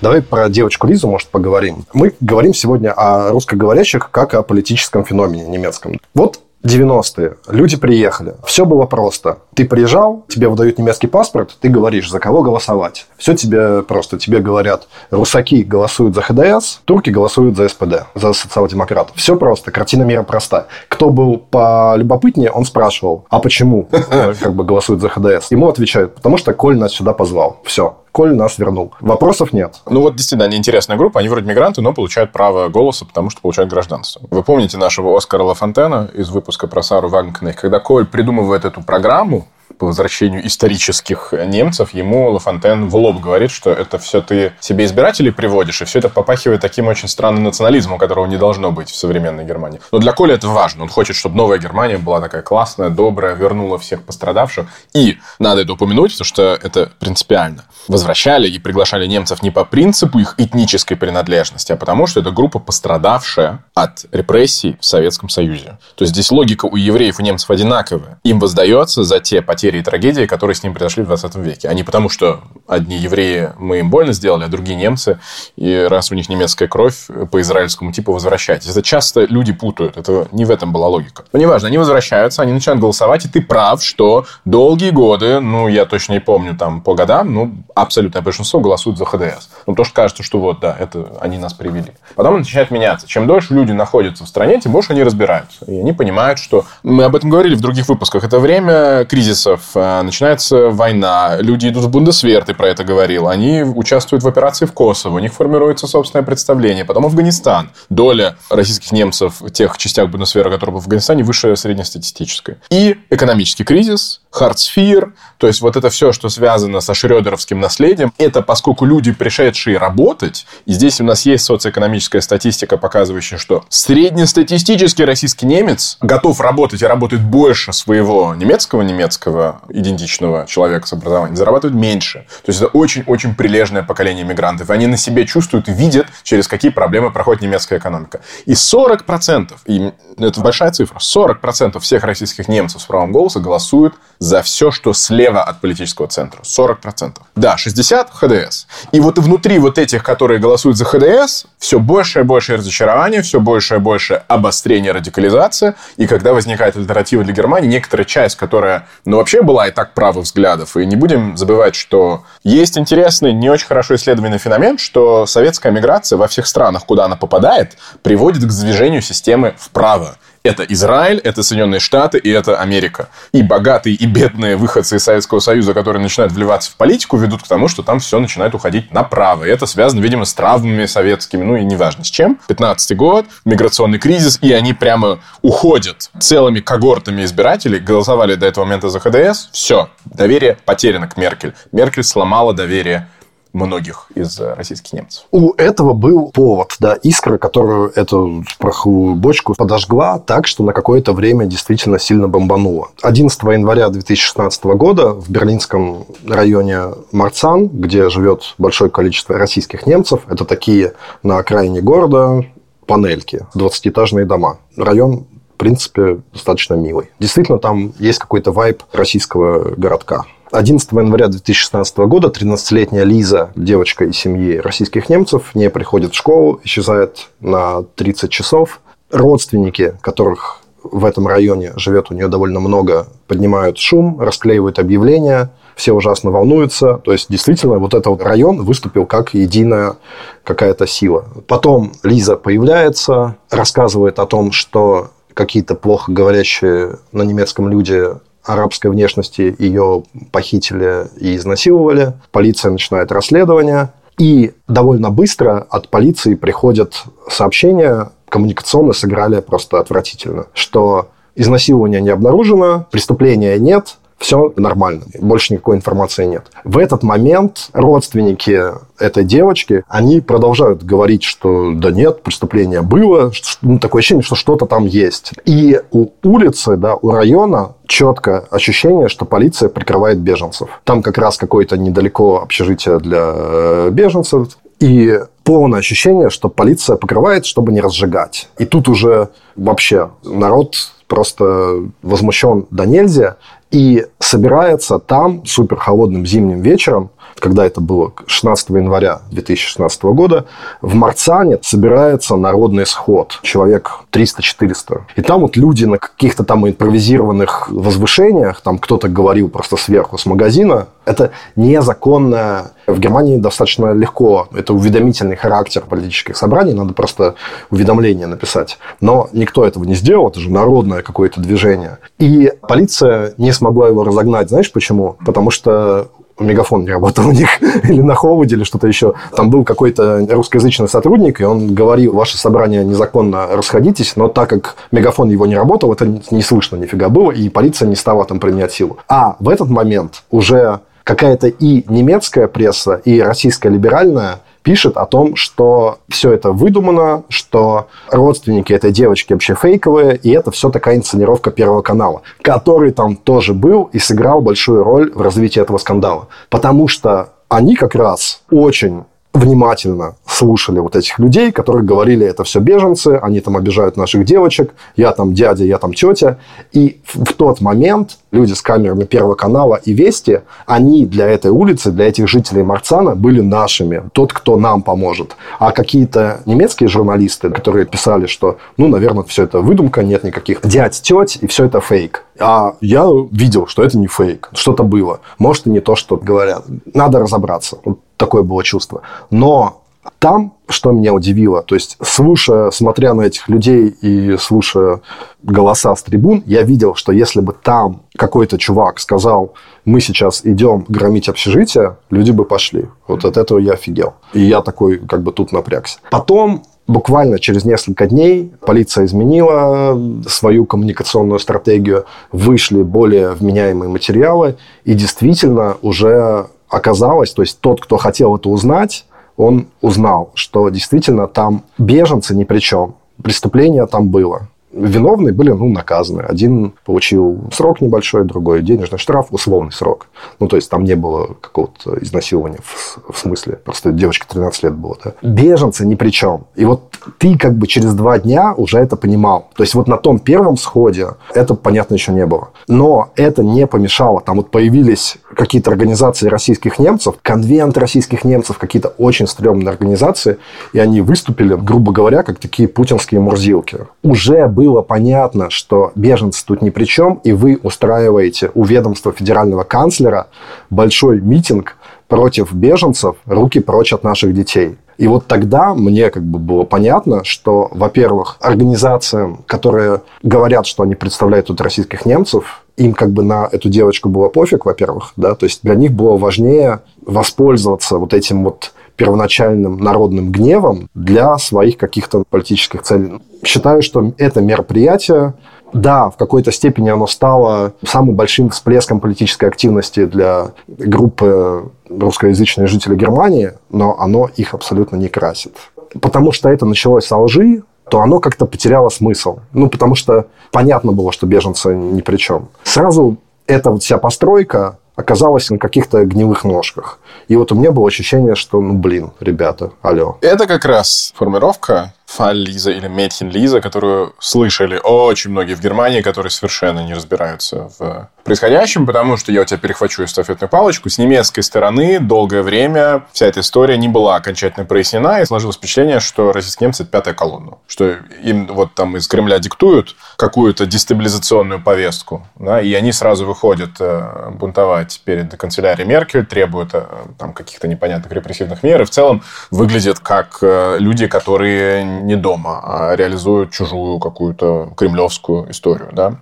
[0.00, 1.84] Давай про девочку Лизу, может, поговорим.
[1.92, 5.98] Мы говорим сегодня о русскоговорящих как о политическом феномене немецком.
[6.14, 7.36] Вот 90-е.
[7.48, 8.34] Люди приехали.
[8.44, 9.38] Все было просто.
[9.54, 13.06] Ты приезжал, тебе выдают немецкий паспорт, ты говоришь, за кого голосовать.
[13.16, 14.18] Все тебе просто.
[14.18, 19.16] Тебе говорят, русаки голосуют за ХДС, турки голосуют за СПД, за социал-демократов.
[19.16, 19.70] Все просто.
[19.70, 20.66] Картина мира проста.
[20.88, 23.88] Кто был полюбопытнее, он спрашивал, а почему
[24.40, 25.50] как бы голосуют за ХДС?
[25.50, 27.58] Ему отвечают, потому что Коль нас сюда позвал.
[27.64, 27.96] Все.
[28.16, 28.94] Коль нас вернул.
[29.00, 29.82] Вопросов нет.
[29.84, 31.20] Ну вот действительно, они интересная группа.
[31.20, 34.22] Они вроде мигранты, но получают право голоса, потому что получают гражданство.
[34.30, 37.60] Вы помните нашего Оскара Лафонтена из выпуска про Сару Вагнкнехт?
[37.60, 39.48] Когда Коль придумывает эту программу,
[39.78, 45.30] по возвращению исторических немцев, ему Лафонтен в лоб говорит, что это все ты себе избирателей
[45.30, 49.44] приводишь, и все это попахивает таким очень странным национализмом, которого не должно быть в современной
[49.44, 49.80] Германии.
[49.92, 50.84] Но для Коля это важно.
[50.84, 54.66] Он хочет, чтобы новая Германия была такая классная, добрая, вернула всех пострадавших.
[54.94, 57.64] И надо это упомянуть, потому что это принципиально.
[57.88, 62.58] Возвращали и приглашали немцев не по принципу их этнической принадлежности, а потому что это группа
[62.58, 65.78] пострадавшая от репрессий в Советском Союзе.
[65.94, 68.18] То есть здесь логика у евреев и немцев одинаковая.
[68.24, 71.68] Им воздается за те потери и трагедии, которые с ним произошли в 20 веке.
[71.70, 75.18] А не потому, что одни евреи мы им больно сделали, а другие немцы,
[75.56, 78.68] и раз у них немецкая кровь, по израильскому типу возвращайтесь.
[78.68, 79.96] Это часто люди путают.
[79.96, 81.24] Это не в этом была логика.
[81.32, 85.86] Но неважно, они возвращаются, они начинают голосовать, и ты прав, что долгие годы, ну, я
[85.86, 89.48] точно не помню там по годам, ну, абсолютное большинство голосуют за ХДС.
[89.66, 91.92] Ну, то, что кажется, что вот, да, это они нас привели.
[92.14, 93.08] Потом начинает меняться.
[93.08, 95.64] Чем дольше люди находятся в стране, тем больше они разбираются.
[95.64, 96.66] И они понимают, что...
[96.82, 98.22] Мы об этом говорили в других выпусках.
[98.22, 99.45] Это время кризисов.
[99.74, 101.36] А, начинается война.
[101.40, 103.28] Люди идут в Бундесвер, ты про это говорил.
[103.28, 105.14] Они участвуют в операции в Kosovo.
[105.14, 106.84] У них формируется собственное представление.
[106.84, 107.70] Потом Афганистан.
[107.88, 112.56] Доля российских немцев в тех частях Бундесвера, которые в Афганистане, выше среднестатистической.
[112.70, 118.42] И экономический кризис, хардсфир, то есть вот это все, что связано со шредеровским наследием, это
[118.42, 125.46] поскольку люди, пришедшие работать, и здесь у нас есть социоэкономическая статистика, показывающая, что среднестатистический российский
[125.46, 129.35] немец готов работать и работает больше своего немецкого немецкого
[129.68, 132.26] идентичного человека с образованием, зарабатывает меньше.
[132.44, 134.70] То есть это очень-очень прилежное поколение мигрантов.
[134.70, 138.20] И они на себе чувствуют видят, через какие проблемы проходит немецкая экономика.
[138.44, 144.42] И 40%, и это большая цифра, 40% всех российских немцев с правом голоса голосуют за
[144.42, 146.42] все, что слева от политического центра.
[146.42, 147.16] 40%.
[147.34, 148.66] Да, 60 ХДС.
[148.92, 153.40] И вот внутри вот этих, которые голосуют за ХДС, все больше и больше разочарования, все
[153.40, 155.74] больше и больше обострения радикализации.
[155.96, 160.24] И когда возникает альтернатива для Германии, некоторая часть, которая, ну, вообще была и так правых
[160.24, 160.76] взглядов.
[160.76, 166.16] И не будем забывать, что есть интересный, не очень хорошо исследованный феномен, что советская миграция
[166.16, 170.16] во всех странах, куда она попадает, приводит к движению системы вправо.
[170.46, 173.08] Это Израиль, это Соединенные Штаты и это Америка.
[173.32, 177.48] И богатые и бедные выходцы из Советского Союза, которые начинают вливаться в политику, ведут к
[177.48, 179.44] тому, что там все начинает уходить направо.
[179.44, 182.38] И это связано, видимо, с травмами советскими, ну и неважно с чем.
[182.46, 188.88] 15 год, миграционный кризис, и они прямо уходят целыми когортами избирателей, голосовали до этого момента
[188.88, 191.54] за ХДС, все, доверие потеряно к Меркель.
[191.72, 193.08] Меркель сломала доверие
[193.56, 195.24] многих из э, российских немцев.
[195.30, 201.12] У этого был повод, да, искра, которую эту пороховую бочку подожгла так, что на какое-то
[201.12, 202.88] время действительно сильно бомбануло.
[203.02, 210.44] 11 января 2016 года в берлинском районе Марцан, где живет большое количество российских немцев, это
[210.44, 210.92] такие
[211.22, 212.44] на окраине города
[212.86, 214.58] панельки, 20-этажные дома.
[214.76, 217.10] Район в принципе, достаточно милый.
[217.18, 220.26] Действительно, там есть какой-то вайб российского городка.
[220.56, 226.60] 11 января 2016 года 13-летняя Лиза, девочка из семьи российских немцев, не приходит в школу,
[226.64, 228.80] исчезает на 30 часов.
[229.10, 235.92] Родственники, которых в этом районе живет у нее довольно много, поднимают шум, расклеивают объявления, все
[235.92, 237.02] ужасно волнуются.
[237.04, 239.96] То есть, действительно, вот этот район выступил как единая
[240.42, 241.26] какая-то сила.
[241.48, 248.06] Потом Лиза появляется, рассказывает о том, что какие-то плохо говорящие на немецком люди
[248.46, 252.14] арабской внешности ее похитили и изнасиловали.
[252.32, 253.90] Полиция начинает расследование.
[254.18, 262.86] И довольно быстро от полиции приходят сообщения, коммуникационно сыграли просто отвратительно, что изнасилования не обнаружено,
[262.90, 266.46] преступления нет, все нормально, больше никакой информации нет.
[266.64, 273.78] В этот момент родственники этой девочки, они продолжают говорить, что да нет, преступление было, ну,
[273.78, 275.32] такое ощущение, что что-то там есть.
[275.44, 280.68] И у улицы, да, у района четкое ощущение, что полиция прикрывает беженцев.
[280.84, 284.48] Там как раз какое-то недалеко общежитие для э, беженцев.
[284.80, 288.48] И полное ощущение, что полиция покрывает, чтобы не разжигать.
[288.58, 290.74] И тут уже вообще народ
[291.06, 293.36] просто возмущен до нельзя
[293.70, 300.46] и собирается там супер холодным зимним вечером, когда это было 16 января 2016 года,
[300.80, 303.38] в Марцане собирается народный сход.
[303.42, 305.02] Человек 300-400.
[305.16, 310.26] И там вот люди на каких-то там импровизированных возвышениях, там кто-то говорил просто сверху с
[310.26, 312.72] магазина, это незаконно.
[312.86, 314.48] В Германии достаточно легко.
[314.54, 316.72] Это уведомительный характер политических собраний.
[316.72, 317.34] Надо просто
[317.70, 318.78] уведомление написать.
[319.00, 320.28] Но никто этого не сделал.
[320.28, 321.98] Это же народное какое-то движение.
[322.18, 324.48] И полиция не смогла его разогнать.
[324.48, 325.16] Знаешь почему?
[325.24, 327.48] Потому что мегафон не работал у них,
[327.84, 329.14] или на холоде, или что-то еще.
[329.34, 334.76] Там был какой-то русскоязычный сотрудник, и он говорил, ваше собрание незаконно расходитесь, но так как
[334.92, 338.72] мегафон его не работал, это не слышно нифига было, и полиция не стала там применять
[338.72, 338.98] силу.
[339.08, 345.36] А в этот момент уже какая-то и немецкая пресса, и российская либеральная пишет о том,
[345.36, 351.52] что все это выдумано, что родственники этой девочки вообще фейковые, и это все такая инсценировка
[351.52, 356.26] Первого канала, который там тоже был и сыграл большую роль в развитии этого скандала.
[356.50, 359.04] Потому что они как раз очень
[359.36, 364.74] внимательно слушали вот этих людей, которые говорили, это все беженцы, они там обижают наших девочек,
[364.96, 366.38] я там дядя, я там тетя.
[366.72, 371.90] И в тот момент люди с камерами Первого канала и Вести, они для этой улицы,
[371.90, 375.36] для этих жителей Марцана были нашими, тот, кто нам поможет.
[375.58, 381.00] А какие-то немецкие журналисты, которые писали, что, ну, наверное, все это выдумка, нет никаких дядь,
[381.02, 382.24] теть, и все это фейк.
[382.38, 385.20] А я видел, что это не фейк, что-то было.
[385.38, 386.64] Может, и не то, что говорят.
[386.92, 387.78] Надо разобраться.
[388.16, 389.02] Такое было чувство.
[389.30, 389.82] Но
[390.18, 395.00] там, что меня удивило, то есть слушая, смотря на этих людей и слушая
[395.42, 400.84] голоса с трибун, я видел, что если бы там какой-то чувак сказал, мы сейчас идем
[400.88, 402.86] громить общежитие, люди бы пошли.
[403.06, 404.14] Вот от этого я офигел.
[404.32, 405.98] И я такой как бы тут напрягся.
[406.10, 414.94] Потом Буквально через несколько дней полиция изменила свою коммуникационную стратегию, вышли более вменяемые материалы, и
[414.94, 421.64] действительно уже оказалось, то есть тот, кто хотел это узнать, он узнал, что действительно там
[421.78, 422.94] беженцы ни при чем.
[423.22, 426.22] Преступление там было виновные были ну, наказаны.
[426.22, 430.08] Один получил срок небольшой, другой денежный штраф, условный срок.
[430.38, 433.58] Ну, то есть, там не было какого-то изнасилования в, в смысле.
[433.64, 434.96] Просто девочка 13 лет было.
[435.02, 435.12] Да?
[435.22, 436.46] Беженцы ни при чем.
[436.54, 439.48] И вот ты как бы через два дня уже это понимал.
[439.56, 442.50] То есть, вот на том первом сходе это, понятно, еще не было.
[442.68, 444.20] Но это не помешало.
[444.20, 450.38] Там вот появились какие-то организации российских немцев, конвент российских немцев, какие-то очень стрёмные организации,
[450.72, 453.78] и они выступили, грубо говоря, как такие путинские мурзилки.
[454.02, 459.12] Уже был было понятно, что беженцы тут ни при чем, и вы устраиваете у ведомства
[459.12, 460.26] федерального канцлера
[460.70, 461.76] большой митинг
[462.08, 464.76] против беженцев, руки прочь от наших детей.
[464.98, 470.94] И вот тогда мне как бы было понятно, что, во-первых, организациям, которые говорят, что они
[470.94, 475.44] представляют тут российских немцев, им как бы на эту девочку было пофиг, во-первых, да, то
[475.44, 482.24] есть для них было важнее воспользоваться вот этим вот первоначальным народным гневом для своих каких-то
[482.28, 483.20] политических целей.
[483.44, 485.34] Считаю, что это мероприятие,
[485.72, 492.96] да, в какой-то степени оно стало самым большим всплеском политической активности для группы русскоязычных жителей
[492.96, 495.54] Германии, но оно их абсолютно не красит.
[496.00, 499.38] Потому что это началось со лжи, то оно как-то потеряло смысл.
[499.52, 502.48] Ну, потому что понятно было, что беженцы ни при чем.
[502.64, 506.98] Сразу эта вот вся постройка оказалась на каких-то гнилых ножках.
[507.28, 510.16] И вот у меня было ощущение, что, ну, блин, ребята, алло.
[510.22, 516.00] Это как раз формировка Фаль Лиза или Метхин Лиза, которую слышали очень многие в Германии,
[516.00, 520.90] которые совершенно не разбираются в происходящем, потому что я у тебя перехвачу эстафетную палочку.
[520.90, 526.00] С немецкой стороны долгое время вся эта история не была окончательно прояснена, и сложилось впечатление,
[526.00, 527.58] что российские немцы– это пятая колонна.
[527.68, 533.70] Что им вот там из Кремля диктуют какую-то дестабилизационную повестку, да, и они сразу выходят
[533.78, 536.84] э, бунтовать перед канцелярией Меркель, требуют э,
[537.18, 542.60] там каких-то непонятных репрессивных мер, и в целом выглядят как э, люди, которые не дома,
[542.64, 545.90] а реализуют чужую какую-то кремлевскую историю.
[545.92, 546.16] Да?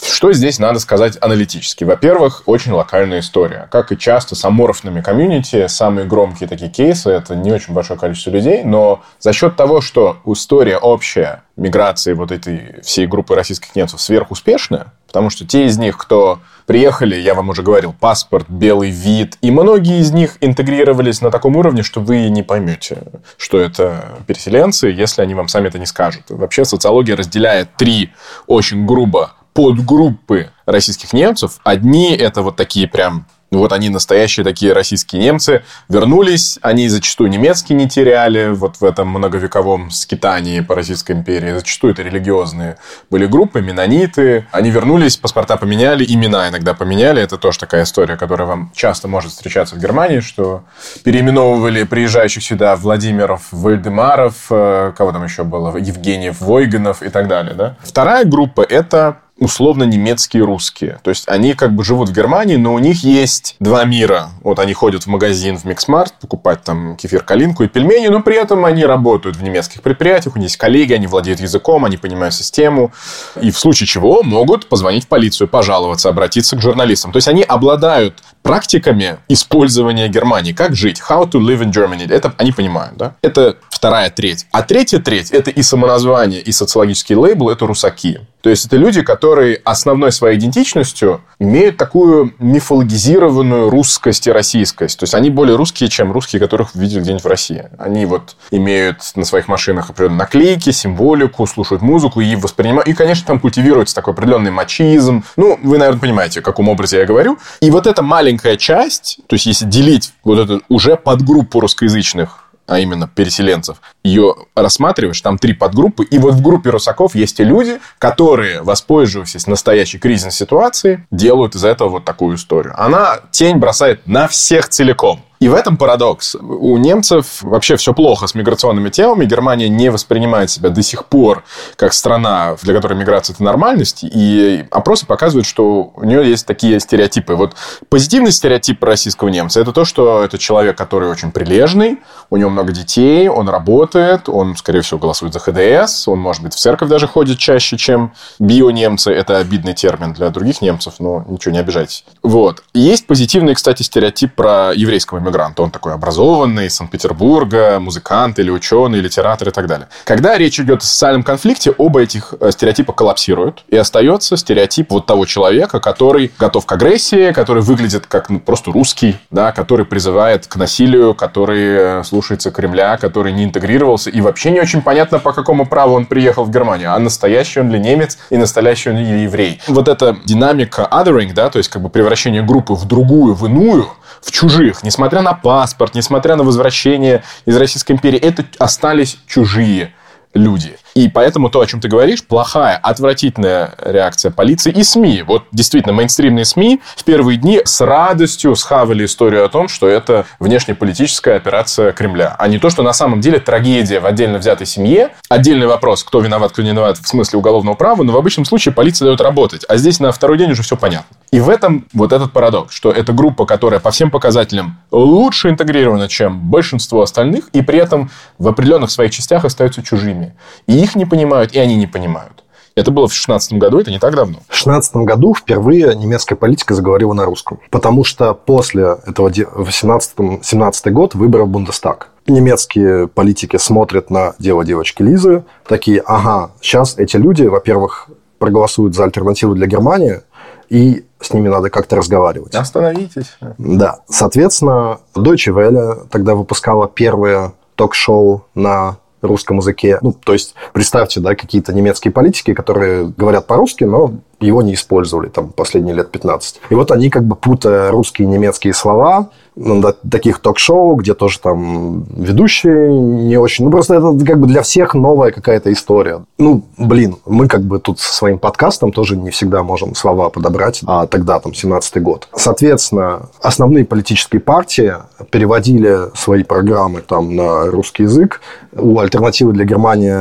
[0.00, 1.47] Что здесь надо сказать аналитически?
[1.80, 3.68] Во-первых, очень локальная история.
[3.70, 8.30] Как и часто с аморфными комьюнити, самые громкие такие кейсы– это не очень большое количество
[8.30, 14.00] людей, но за счет того, что история общая миграции вот этой всей группы российских немцев
[14.00, 19.36] сверхуспешная, потому что те из них, кто приехали, я вам уже говорил, паспорт, белый вид,
[19.40, 22.98] и многие из них интегрировались на таком уровне, что вы не поймете,
[23.36, 26.24] что это переселенцы, если они вам сами это не скажут.
[26.28, 28.12] Вообще социология разделяет три
[28.46, 31.58] очень грубо подгруппы российских немцев.
[31.64, 35.64] Одни это вот такие прям вот они настоящие такие российские немцы.
[35.88, 41.54] Вернулись, они зачастую немецкий не теряли вот в этом многовековом скитании по Российской империи.
[41.54, 42.76] Зачастую это религиозные
[43.10, 44.46] были группы, меннониты.
[44.52, 47.22] Они вернулись, паспорта поменяли, имена иногда поменяли.
[47.22, 50.64] Это тоже такая история, которая вам часто может встречаться в Германии, что
[51.02, 57.54] переименовывали приезжающих сюда Владимиров, Вальдемаров, э, кого там еще было, Евгениев, Ойгенов и так далее.
[57.54, 57.76] Да?
[57.82, 60.98] Вторая группа– это условно немецкие русские.
[61.02, 64.30] То есть они как бы живут в Германии, но у них есть два мира.
[64.42, 68.22] Вот они ходят в магазин, в Mix Markt, покупать там кефир, калинку и пельмени, но
[68.22, 71.96] при этом они работают в немецких предприятиях, у них есть коллеги, они владеют языком, они
[71.96, 72.92] понимают систему.
[73.40, 77.12] И в случае чего могут позвонить в полицию, пожаловаться, обратиться к журналистам.
[77.12, 80.52] То есть они обладают практиками использования Германии.
[80.52, 81.02] Как жить?
[81.06, 82.10] How to live in Germany.
[82.10, 83.14] Это они понимают, да?
[83.20, 84.46] Это вторая треть.
[84.52, 88.20] А третья треть– это и самоназвание, и социологический лейбл– это русаки.
[88.40, 94.98] То есть это люди, которые основной своей идентичностью имеют такую мифологизированную русскость и российскость.
[94.98, 97.64] То есть они более русские, чем русские, которых видели где-нибудь в России.
[97.78, 102.86] Они вот имеют на своих машинах определенные наклейки, символику, слушают музыку и воспринимают.
[102.88, 105.24] И, конечно, там культивируется такой определенный мачизм.
[105.36, 107.38] Ну, вы, наверное, понимаете, о каком образе я говорю.
[107.60, 112.78] И вот эта маленькая часть, то есть если делить вот эту уже подгруппу русскоязычных а
[112.78, 117.80] именно переселенцев, ее рассматриваешь, там три подгруппы, и вот в группе русаков есть те люди,
[117.98, 122.74] которые, воспользовавшись настоящей кризисной ситуацией, делают из этого вот такую историю.
[122.76, 125.24] Она тень бросает на всех целиком.
[125.40, 126.36] И в этом парадокс.
[126.40, 129.24] У немцев вообще все плохо с миграционными темами.
[129.24, 131.44] Германия не воспринимает себя до сих пор
[131.76, 134.00] как страна, для которой миграция– это нормальность.
[134.02, 137.34] И опросы показывают, что у нее есть такие стереотипы.
[137.34, 137.54] Вот
[137.88, 141.98] позитивный стереотип российского немца– это то, что это человек, который очень прилежный,
[142.30, 146.54] у него много детей, он работает, он, скорее всего, голосует за ХДС, он, может быть,
[146.54, 149.12] в церковь даже ходит чаще, чем био-немцы.
[149.12, 152.04] Это обидный термин для других немцев, но ничего, не обижайтесь.
[152.22, 152.62] Вот.
[152.74, 155.60] Есть позитивный, кстати, стереотип про еврейского иммигрант.
[155.60, 159.88] Он такой образованный, из Санкт-Петербурга, музыкант или ученый, литератор и так далее.
[160.04, 165.06] Когда речь идет о социальном конфликте, оба этих э, стереотипа коллапсируют, и остается стереотип вот
[165.06, 170.46] того человека, который готов к агрессии, который выглядит как ну, просто русский, да, который призывает
[170.46, 175.32] к насилию, который э, слушается Кремля, который не интегрировался, и вообще не очень понятно, по
[175.32, 179.22] какому праву он приехал в Германию, а настоящий он ли немец, и настоящий он ли
[179.22, 179.60] еврей.
[179.68, 183.88] Вот эта динамика othering, да, то есть как бы превращение группы в другую, в иную,
[184.20, 189.94] в чужих, несмотря на паспорт, несмотря на возвращение из Российской империи, это остались чужие
[190.34, 190.76] люди.
[190.94, 195.22] И поэтому то, о чем ты говоришь, плохая, отвратительная реакция полиции и СМИ.
[195.22, 200.26] Вот действительно, мейнстримные СМИ в первые дни с радостью схавали историю о том, что это
[200.40, 205.10] внешнеполитическая операция Кремля, а не то, что на самом деле трагедия в отдельно взятой семье.
[205.28, 208.74] Отдельный вопрос, кто виноват, кто не виноват в смысле уголовного права, но в обычном случае
[208.74, 209.64] полиция дает работать.
[209.68, 211.16] А здесь на второй день уже все понятно.
[211.30, 216.08] И в этом вот этот парадокс, что это группа, которая по всем показателям лучше интегрирована,
[216.08, 220.17] чем большинство остальных, и при этом в определенных своих частях остаются чужими.
[220.66, 222.44] И их не понимают, и они не понимают.
[222.78, 224.38] Это было в 16 году, это не так давно.
[224.48, 227.58] В 16 году впервые немецкая политика заговорила на русском.
[227.70, 232.10] Потому что после этого 18-17 год выборы в Бундестаг.
[232.28, 239.04] Немецкие политики смотрят на дело девочки Лизы, такие, ага, сейчас эти люди, во-первых, проголосуют за
[239.04, 240.20] альтернативу для Германии,
[240.68, 242.54] и с ними надо как-то разговаривать.
[242.54, 243.36] Остановитесь.
[243.58, 244.00] Да.
[244.08, 249.98] Соответственно, Deutsche Welle тогда выпускала первое ток-шоу на русском языке.
[250.02, 255.28] Ну, то есть, представьте, да, какие-то немецкие политики, которые говорят по-русски, но его не использовали
[255.28, 256.60] там последние лет 15.
[256.70, 261.40] И вот они как бы путая русские и немецкие слова, ну, таких ток-шоу, где тоже
[261.40, 263.64] там ведущие не очень.
[263.64, 266.20] Ну, просто это как бы для всех новая какая-то история.
[266.38, 270.80] Ну, блин, мы как бы тут со своим подкастом тоже не всегда можем слова подобрать,
[270.86, 272.28] а тогда там 17-й год.
[272.34, 274.94] Соответственно, основные политические партии
[275.30, 278.40] переводили свои программы там на русский язык.
[278.72, 280.14] У альтернативы для Германии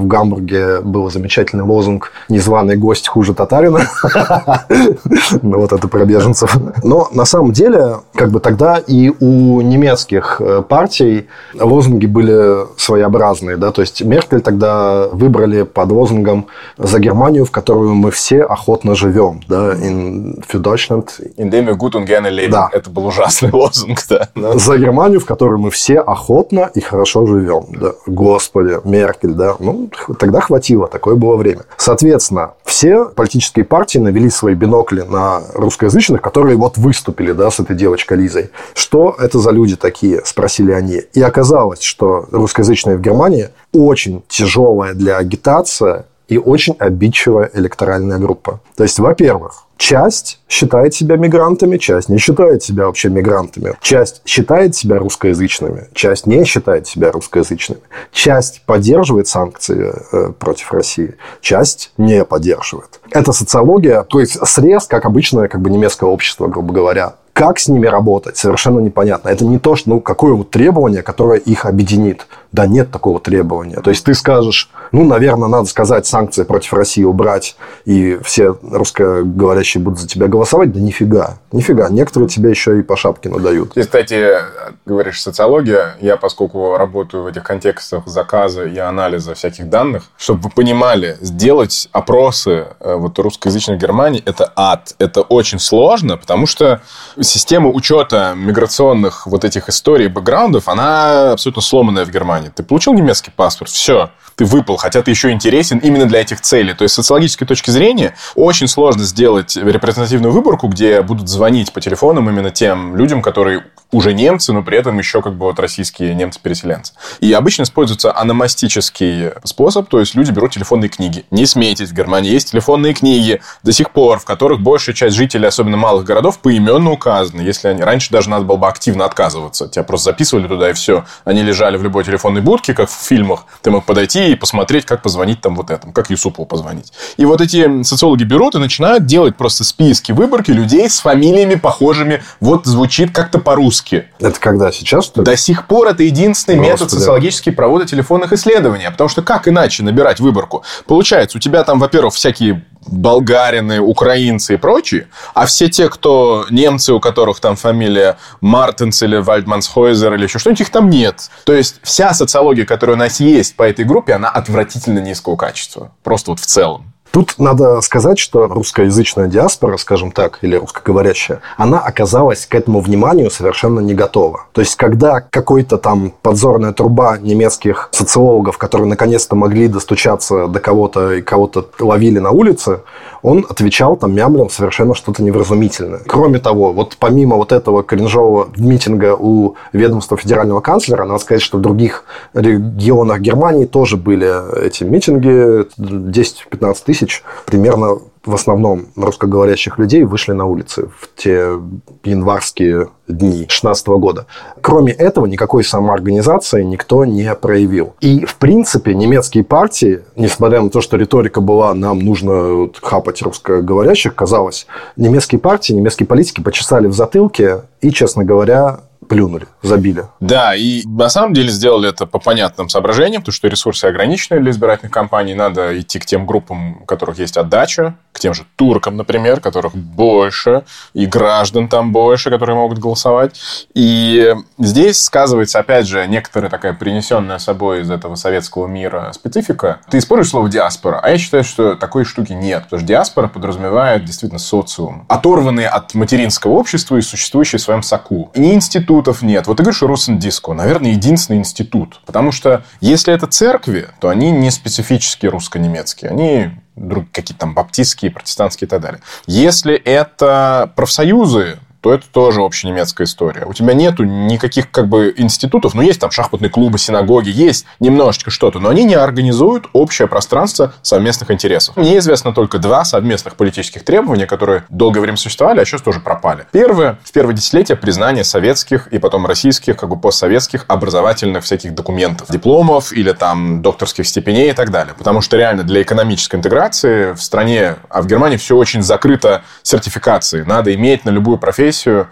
[0.00, 3.32] в Гамбурге был замечательный лозунг «Незваный гость хуже
[3.62, 3.88] татарина».
[5.42, 6.56] Ну, вот это про беженцев.
[6.82, 13.56] Но на самом деле, как бы тогда и у немецких э, партий лозунги были своеобразные.
[13.56, 13.72] Да?
[13.72, 16.46] То есть Меркель тогда выбрали под лозунгом
[16.78, 19.40] «За Германию, в которую мы все охотно живем».
[19.48, 19.74] Да?
[19.74, 21.20] In, für Deutschland.
[21.36, 22.50] In dem wir gut und gerne leben.
[22.50, 22.68] Да.
[22.72, 23.98] Это был ужасный лозунг.
[24.08, 24.28] Да.
[24.58, 27.66] «За Германию, в которую мы все охотно и хорошо живем».
[27.80, 27.92] Да?
[28.06, 29.34] Господи, Меркель.
[29.34, 29.56] Да?
[29.58, 31.62] Ну, тогда хватило, такое было время.
[31.76, 37.76] Соответственно, все политические партии навели свои бинокли на русскоязычных, которые вот выступили да, с этой
[37.76, 38.50] девочкой Лизой.
[38.72, 41.02] Что это за люди такие, спросили они.
[41.12, 48.60] И оказалось, что русскоязычная в Германии очень тяжелая для агитации и очень обидчивая электоральная группа.
[48.76, 53.74] То есть, во-первых, часть считает себя мигрантами, часть не считает себя вообще мигрантами.
[53.80, 57.80] Часть считает себя русскоязычными, часть не считает себя русскоязычными.
[58.12, 63.00] Часть поддерживает санкции э, против России, часть не поддерживает.
[63.10, 67.14] Это социология, то есть срез, как обычное как бы немецкое общество, грубо говоря.
[67.32, 69.30] Как с ними работать, совершенно непонятно.
[69.30, 72.26] Это не то, что, ну, какое вот требование, которое их объединит.
[72.52, 73.80] Да нет такого требования.
[73.80, 79.82] То есть ты скажешь, ну, наверное, надо сказать, санкции против России убрать, и все русскоговорящие
[79.82, 80.72] будут за тебя голосовать.
[80.72, 81.38] Да нифига.
[81.50, 81.88] Нифига.
[81.88, 83.76] Некоторые тебе еще и по шапке надают.
[83.76, 84.36] И, кстати,
[84.84, 85.96] говоришь социология.
[86.00, 91.88] Я, поскольку работаю в этих контекстах заказа и анализа всяких данных, чтобы вы понимали, сделать
[91.92, 94.94] опросы э, вот русскоязычной Германии– это ад.
[94.98, 96.82] Это очень сложно, потому что
[97.20, 102.41] система учета миграционных вот этих историй, бэкграундов, она абсолютно сломанная в Германии.
[102.50, 106.74] Ты получил немецкий паспорт, все, ты выпал, хотя ты еще интересен именно для этих целей.
[106.74, 111.80] То есть, с социологической точки зрения, очень сложно сделать репрезентативную выборку, где будут звонить по
[111.80, 116.14] телефонам именно тем людям, которые уже немцы, но при этом еще как бы вот российские
[116.14, 116.94] немцы-переселенцы.
[117.20, 121.26] И обычно используется аномастический способ, то есть люди берут телефонные книги.
[121.30, 125.46] Не смейтесь, в Германии есть телефонные книги до сих пор, в которых большая часть жителей,
[125.46, 127.42] особенно малых городов, поименно указаны.
[127.42, 127.82] Если они...
[127.82, 129.68] Раньше даже надо было бы активно отказываться.
[129.68, 131.04] Тебя просто записывали туда, и все.
[131.24, 133.46] Они лежали в любой телефонной будке, как в фильмах.
[133.62, 136.92] Ты мог подойти и посмотреть, как позвонить там вот этому, как Юсупу позвонить.
[137.16, 142.22] И вот эти социологи берут и начинают делать просто списки выборки людей с фамилиями похожими.
[142.40, 144.06] Вот звучит как-то по-русски.
[144.18, 144.72] Это когда?
[144.72, 145.04] Сейчас?
[145.04, 146.72] Что До сих пор это единственный Господи.
[146.72, 148.90] метод социологический провода телефонных исследований.
[148.90, 150.64] Потому что как иначе набирать выборку?
[150.86, 156.92] Получается, у тебя там, во-первых, всякие болгарины, украинцы и прочие, а все те, кто немцы,
[156.92, 161.30] у которых там фамилия Мартинс или Вальдмансхойзер или еще что-нибудь, их там нет.
[161.44, 165.92] То есть вся социология, которая у нас есть по этой группе, она отвратительно низкого качества.
[166.02, 166.92] Просто вот в целом.
[167.12, 173.30] Тут надо сказать, что русскоязычная диаспора, скажем так, или русскоговорящая, она оказалась к этому вниманию
[173.30, 174.46] совершенно не готова.
[174.52, 181.12] То есть, когда какой-то там подзорная труба немецких социологов, которые наконец-то могли достучаться до кого-то
[181.12, 182.80] и кого-то ловили на улице,
[183.20, 186.00] он отвечал там мямлям совершенно что-то невразумительное.
[186.06, 191.58] Кроме того, вот помимо вот этого кринжового митинга у ведомства федерального канцлера, надо сказать, что
[191.58, 197.01] в других регионах Германии тоже были эти митинги, 10-15 тысяч
[197.46, 201.58] примерно в основном русскоговорящих людей вышли на улицы в те
[202.04, 204.26] январские дни 2016 года.
[204.60, 207.94] Кроме этого, никакой самоорганизации никто не проявил.
[208.00, 214.14] И, в принципе, немецкие партии, несмотря на то, что риторика была «нам нужно хапать русскоговорящих»,
[214.14, 220.06] казалось, немецкие партии, немецкие политики почесали в затылке и, честно говоря, плюнули, забили.
[220.20, 224.50] Да, и на самом деле сделали это по понятным соображениям, потому что ресурсы ограничены для
[224.50, 228.96] избирательных кампаний, надо идти к тем группам, у которых есть отдача, к тем же туркам,
[228.96, 233.40] например, которых больше, и граждан там больше, которые могут голосовать.
[233.74, 239.80] И здесь сказывается, опять же, некоторая такая принесенная собой из этого советского мира специфика.
[239.90, 244.04] Ты используешь слово диаспора, а я считаю, что такой штуки нет, потому что диаспора подразумевает
[244.04, 248.30] действительно социум, оторванный от материнского общества и существующий в своем соку.
[248.34, 248.52] И ни
[248.92, 249.46] институтов нет.
[249.46, 252.00] Вот ты говоришь Русендиско, наверное, единственный институт.
[252.04, 256.10] Потому что если это церкви, то они не специфически русско-немецкие.
[256.10, 256.50] Они
[257.12, 259.00] какие-то там баптистские, протестантские и так далее.
[259.26, 263.44] Если это профсоюзы, то это тоже общенемецкая история.
[263.44, 268.30] У тебя нету никаких как бы институтов, ну, есть там шахматные клубы, синагоги, есть немножечко
[268.30, 271.76] что-то, но они не организуют общее пространство совместных интересов.
[271.76, 276.46] Мне известно только два совместных политических требования, которые долгое время существовали, а сейчас тоже пропали.
[276.52, 282.28] Первое, в первое десятилетие признание советских и потом российских, как бы постсоветских образовательных всяких документов,
[282.30, 284.94] дипломов или там докторских степеней и так далее.
[284.96, 290.44] Потому что реально для экономической интеграции в стране, а в Германии все очень закрыто сертификацией.
[290.44, 292.08] Надо иметь на любую профессию профессию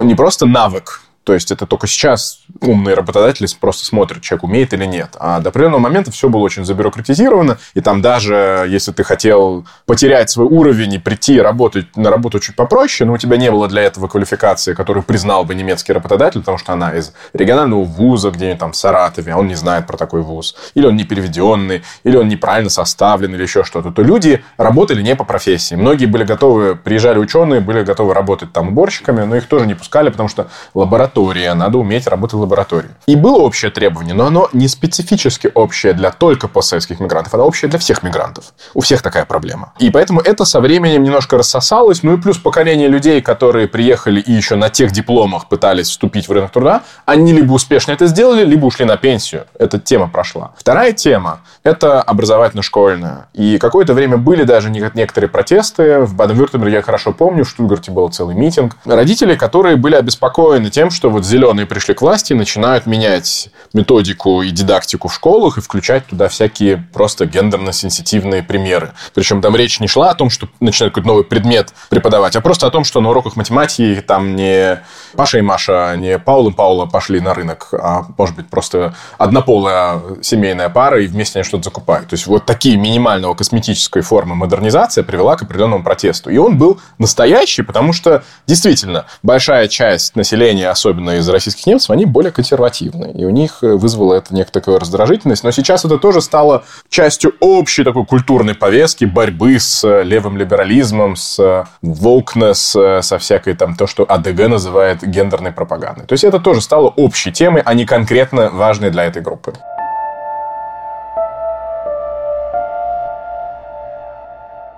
[0.00, 4.84] не просто навык, то есть это только сейчас умные работодатели просто смотрят, человек умеет или
[4.84, 5.16] нет.
[5.18, 10.30] А до определенного момента все было очень забюрократизировано, и там даже если ты хотел потерять
[10.30, 13.82] свой уровень и прийти работать на работу чуть попроще, но у тебя не было для
[13.82, 18.72] этого квалификации, которую признал бы немецкий работодатель, потому что она из регионального вуза где-нибудь там
[18.72, 22.28] в Саратове, а он не знает про такой вуз, или он не переведенный, или он
[22.28, 25.74] неправильно составлен, или еще что-то, то люди работали не по профессии.
[25.74, 30.10] Многие были готовы, приезжали ученые, были готовы работать там уборщиками, но их тоже не пускали,
[30.10, 32.90] потому что лаборатория лаборатория, надо уметь работать в лаборатории.
[33.06, 37.70] И было общее требование, но оно не специфически общее для только постсоветских мигрантов, оно общее
[37.70, 38.52] для всех мигрантов.
[38.74, 39.72] У всех такая проблема.
[39.78, 42.02] И поэтому это со временем немножко рассосалось.
[42.02, 46.32] Ну и плюс поколение людей, которые приехали и еще на тех дипломах пытались вступить в
[46.32, 49.44] рынок труда, они либо успешно это сделали, либо ушли на пенсию.
[49.58, 50.52] Эта тема прошла.
[50.56, 53.28] Вторая тема– это образовательно-школьная.
[53.34, 56.00] И какое-то время были даже некоторые протесты.
[56.00, 58.76] В Баден-Вюртемберге я хорошо помню, в Штутгарте был целый митинг.
[58.84, 63.50] Родители, которые были обеспокоены тем, что что вот зеленые пришли к власти и начинают менять
[63.74, 68.92] методику и дидактику в школах и включать туда всякие просто гендерно-сенситивные примеры.
[69.12, 72.66] Причем там речь не шла о том, что начинают какой-то новый предмет преподавать, а просто
[72.66, 74.82] о том, что на уроках математики там не
[75.14, 80.00] Паша и Маша, не Паул и Паула пошли на рынок, а может быть просто однополая
[80.22, 82.08] семейная пара и вместе они что-то закупают.
[82.08, 86.30] То есть вот такие минимального косметической формы модернизация привела к определенному протесту.
[86.30, 92.04] И он был настоящий, потому что действительно большая часть населения, особенно из российских немцев, они
[92.06, 93.12] более консервативны.
[93.12, 95.44] И у них вызвало это некоторую раздражительность.
[95.44, 101.66] Но сейчас это тоже стало частью общей такой культурной повестки борьбы с левым либерализмом, с
[101.82, 106.06] волкнес, со всякой там то, что АДГ называет гендерной пропагандой.
[106.06, 109.52] То есть это тоже стало общей темой, а не конкретно важной для этой группы.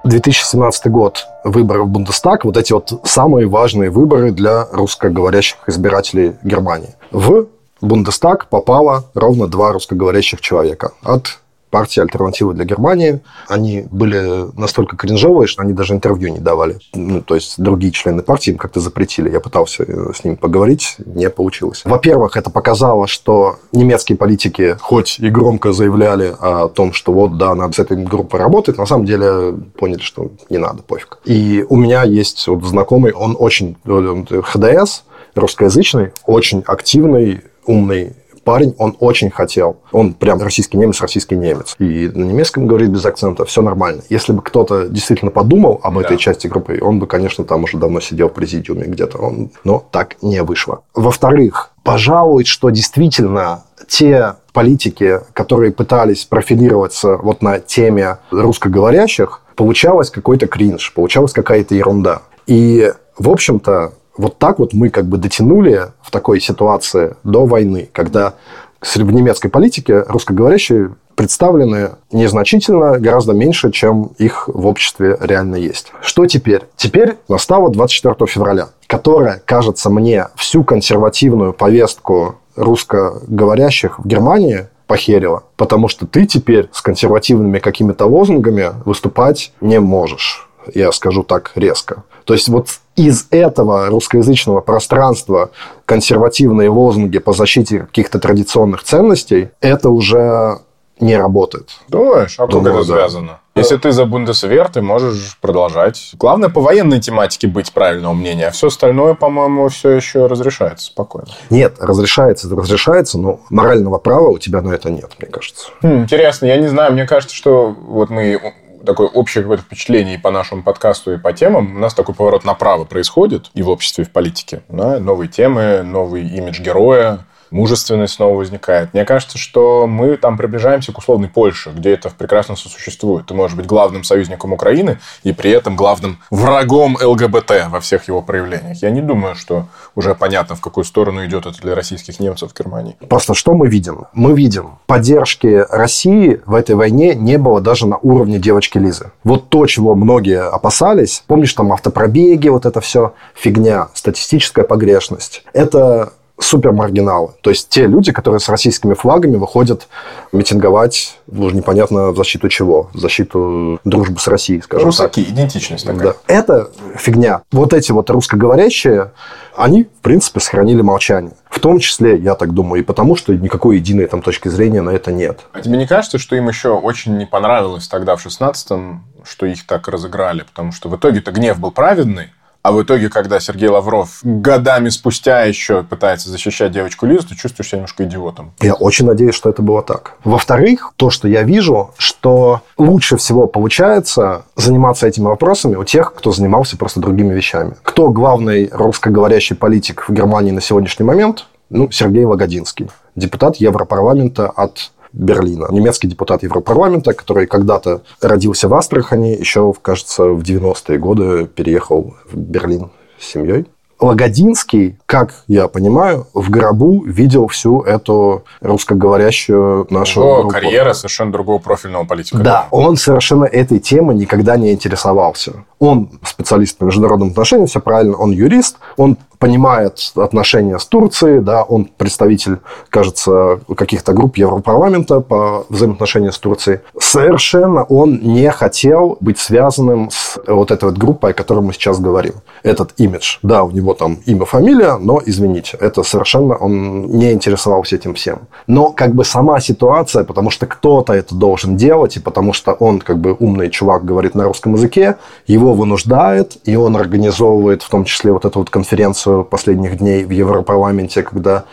[0.07, 6.95] 2017 год, выборы в Бундестаг, вот эти вот самые важные выборы для русскоговорящих избирателей Германии.
[7.11, 7.47] В
[7.81, 11.39] Бундестаг попало ровно два русскоговорящих человека от
[11.71, 13.21] партии «Альтернативы для Германии».
[13.49, 16.79] Они были настолько кринжовые, что они даже интервью не давали.
[16.95, 19.31] Ну, то есть другие члены партии им как-то запретили.
[19.31, 21.83] Я пытался с ними поговорить, не получилось.
[21.85, 27.55] Во-первых, это показало, что немецкие политики хоть и громко заявляли о том, что вот, да,
[27.55, 31.19] надо с этой группой работать, на самом деле поняли, что не надо, пофиг.
[31.25, 35.03] И у меня есть вот знакомый, он очень ХДС,
[35.35, 38.15] русскоязычный, очень активный, умный
[38.47, 39.79] парень, он очень хотел.
[39.91, 41.75] Он прям российский немец, российский немец.
[41.81, 44.03] И на немецком говорит без акцента, все нормально.
[44.09, 46.03] Если бы кто-то действительно подумал об да.
[46.03, 49.19] этой части группы, он бы, конечно, там уже давно сидел в президиуме где-то.
[49.19, 49.51] Он...
[49.65, 50.83] Но так не вышло.
[50.95, 60.47] Во-вторых, пожалуй, что действительно те политики, которые пытались профилироваться вот на теме русскоговорящих, получалось какой-то
[60.47, 62.23] кринж, получалась какая-то ерунда.
[62.47, 67.89] И, в общем-то, вот так вот мы как бы дотянули в такой ситуации до войны,
[67.93, 68.35] когда
[68.81, 75.93] в немецкой политике русскоговорящие представлены незначительно, гораздо меньше, чем их в обществе реально есть.
[76.03, 76.63] Что теперь?
[76.77, 85.45] Теперь настало 24 февраля, которая, кажется мне, всю консервативную повестку русскоговорящих в Германии похерила.
[85.57, 90.49] Потому что ты теперь с консервативными какими-то лозунгами выступать не можешь.
[90.75, 92.05] Я скажу так резко.
[92.27, 95.51] То есть вот из этого русскоязычного пространства
[95.85, 100.59] консервативные лозунги по защите каких-то традиционных ценностей, это уже
[100.99, 101.71] не работает.
[101.89, 102.35] Думаешь?
[102.39, 103.41] А как это связано?
[103.55, 106.11] Если ты за Бундесвер, ты можешь продолжать.
[106.19, 108.49] Главное, по военной тематике быть правильного мнения.
[108.49, 111.29] А все остальное, по-моему, все еще разрешается спокойно.
[111.49, 115.69] Нет, разрешается, разрешается, но морального права у тебя на это нет, мне кажется.
[115.83, 116.93] Хм, интересно, я не знаю.
[116.93, 118.55] Мне кажется, что вот мы
[118.87, 121.77] такое общее какое-то впечатление и по нашему подкасту, и по темам.
[121.77, 124.63] У нас такой поворот направо происходит и в обществе, и в политике.
[124.69, 124.99] Да?
[124.99, 128.93] Новые темы, новый имидж героя, мужественность снова возникает.
[128.95, 133.27] Мне кажется, что мы там приближаемся к условной Польше, где это прекрасно сосуществует.
[133.27, 138.23] Ты можешь быть главным союзником Украины и при этом главным врагом ЛГБТ во всех его
[138.23, 138.83] проявлениях.
[138.83, 142.59] Я не думаю, что уже понятно, в какую сторону идет это для российских немцев в
[142.59, 142.97] Германии.
[143.09, 144.07] Просто что мы видим?
[144.13, 149.13] Мы видим, поддержки России в этой войне не было даже на уровне девочки Лизы.
[149.25, 155.43] Вот то, чего многие опасались, помнишь, там автопробеги, вот это все фигня, статистическая погрешность.
[155.53, 157.31] Это супермаргиналы.
[157.41, 159.89] То есть те люди, которые с российскими флагами выходят
[160.33, 162.91] митинговать, уже непонятно в защиту чего.
[162.93, 165.33] В защиту дружбы с Россией, скажем Русаки, так.
[165.33, 166.03] идентичность такая.
[166.03, 166.15] Да.
[166.27, 167.43] Это фигня.
[167.53, 169.13] Вот эти вот русскоговорящие,
[169.57, 171.33] они, в принципе, сохранили молчание.
[171.49, 174.91] В том числе, я так думаю, и потому, что никакой единой там точки зрения на
[174.91, 175.41] это нет.
[175.53, 179.67] А тебе не кажется, что им еще очень не понравилось тогда, в 16-м, что их
[179.67, 180.43] так разыграли?
[180.43, 182.29] Потому что в итоге-то гнев был праведный,
[182.67, 187.69] а в итоге, когда Сергей Лавров годами спустя еще пытается защищать девочку Лизу, ты чувствуешь
[187.69, 188.55] себя немножко идиотом.
[188.61, 190.15] Я очень надеюсь, что это было так.
[190.25, 196.33] Во-вторых, то, что я вижу, что лучше всего получается заниматься этими вопросами у тех, кто
[196.33, 197.77] занимался просто другими вещами.
[197.85, 201.47] Кто главный русскоговорящий политик в Германии на сегодняшний момент?
[201.71, 205.67] Ну, Сергей Лагодинский, депутат Европарламента от Берлина.
[205.71, 212.37] Немецкий депутат Европарламента, который когда-то родился в Астрахани, еще, кажется, в 90-е годы переехал в
[212.37, 213.67] Берлин с семьей.
[213.99, 220.49] Лагодинский, как я понимаю, в гробу видел всю эту русскоговорящую нашу Его группу.
[220.51, 222.37] карьера совершенно другого профильного политика.
[222.37, 225.65] Да, он совершенно этой темой никогда не интересовался.
[225.79, 231.63] Он специалист по международным отношениям, все правильно, он юрист, он понимает отношения с Турцией, да,
[231.63, 232.59] он представитель,
[232.91, 236.81] кажется, каких-то групп Европарламента по взаимоотношениям с Турцией.
[236.99, 241.99] совершенно он не хотел быть связанным с вот этой вот группой, о которой мы сейчас
[241.99, 242.35] говорим.
[242.63, 243.39] Этот имидж.
[243.43, 248.41] Да, у него там имя, фамилия, но, извините, это совершенно он не интересовался этим всем.
[248.67, 253.01] Но как бы сама ситуация, потому что кто-то это должен делать, и потому что он
[253.01, 255.17] как бы умный чувак говорит на русском языке,
[255.47, 260.31] его вынуждает, и он организовывает в том числе вот эту вот конференцию последних дней в
[260.31, 261.65] Европарламенте, когда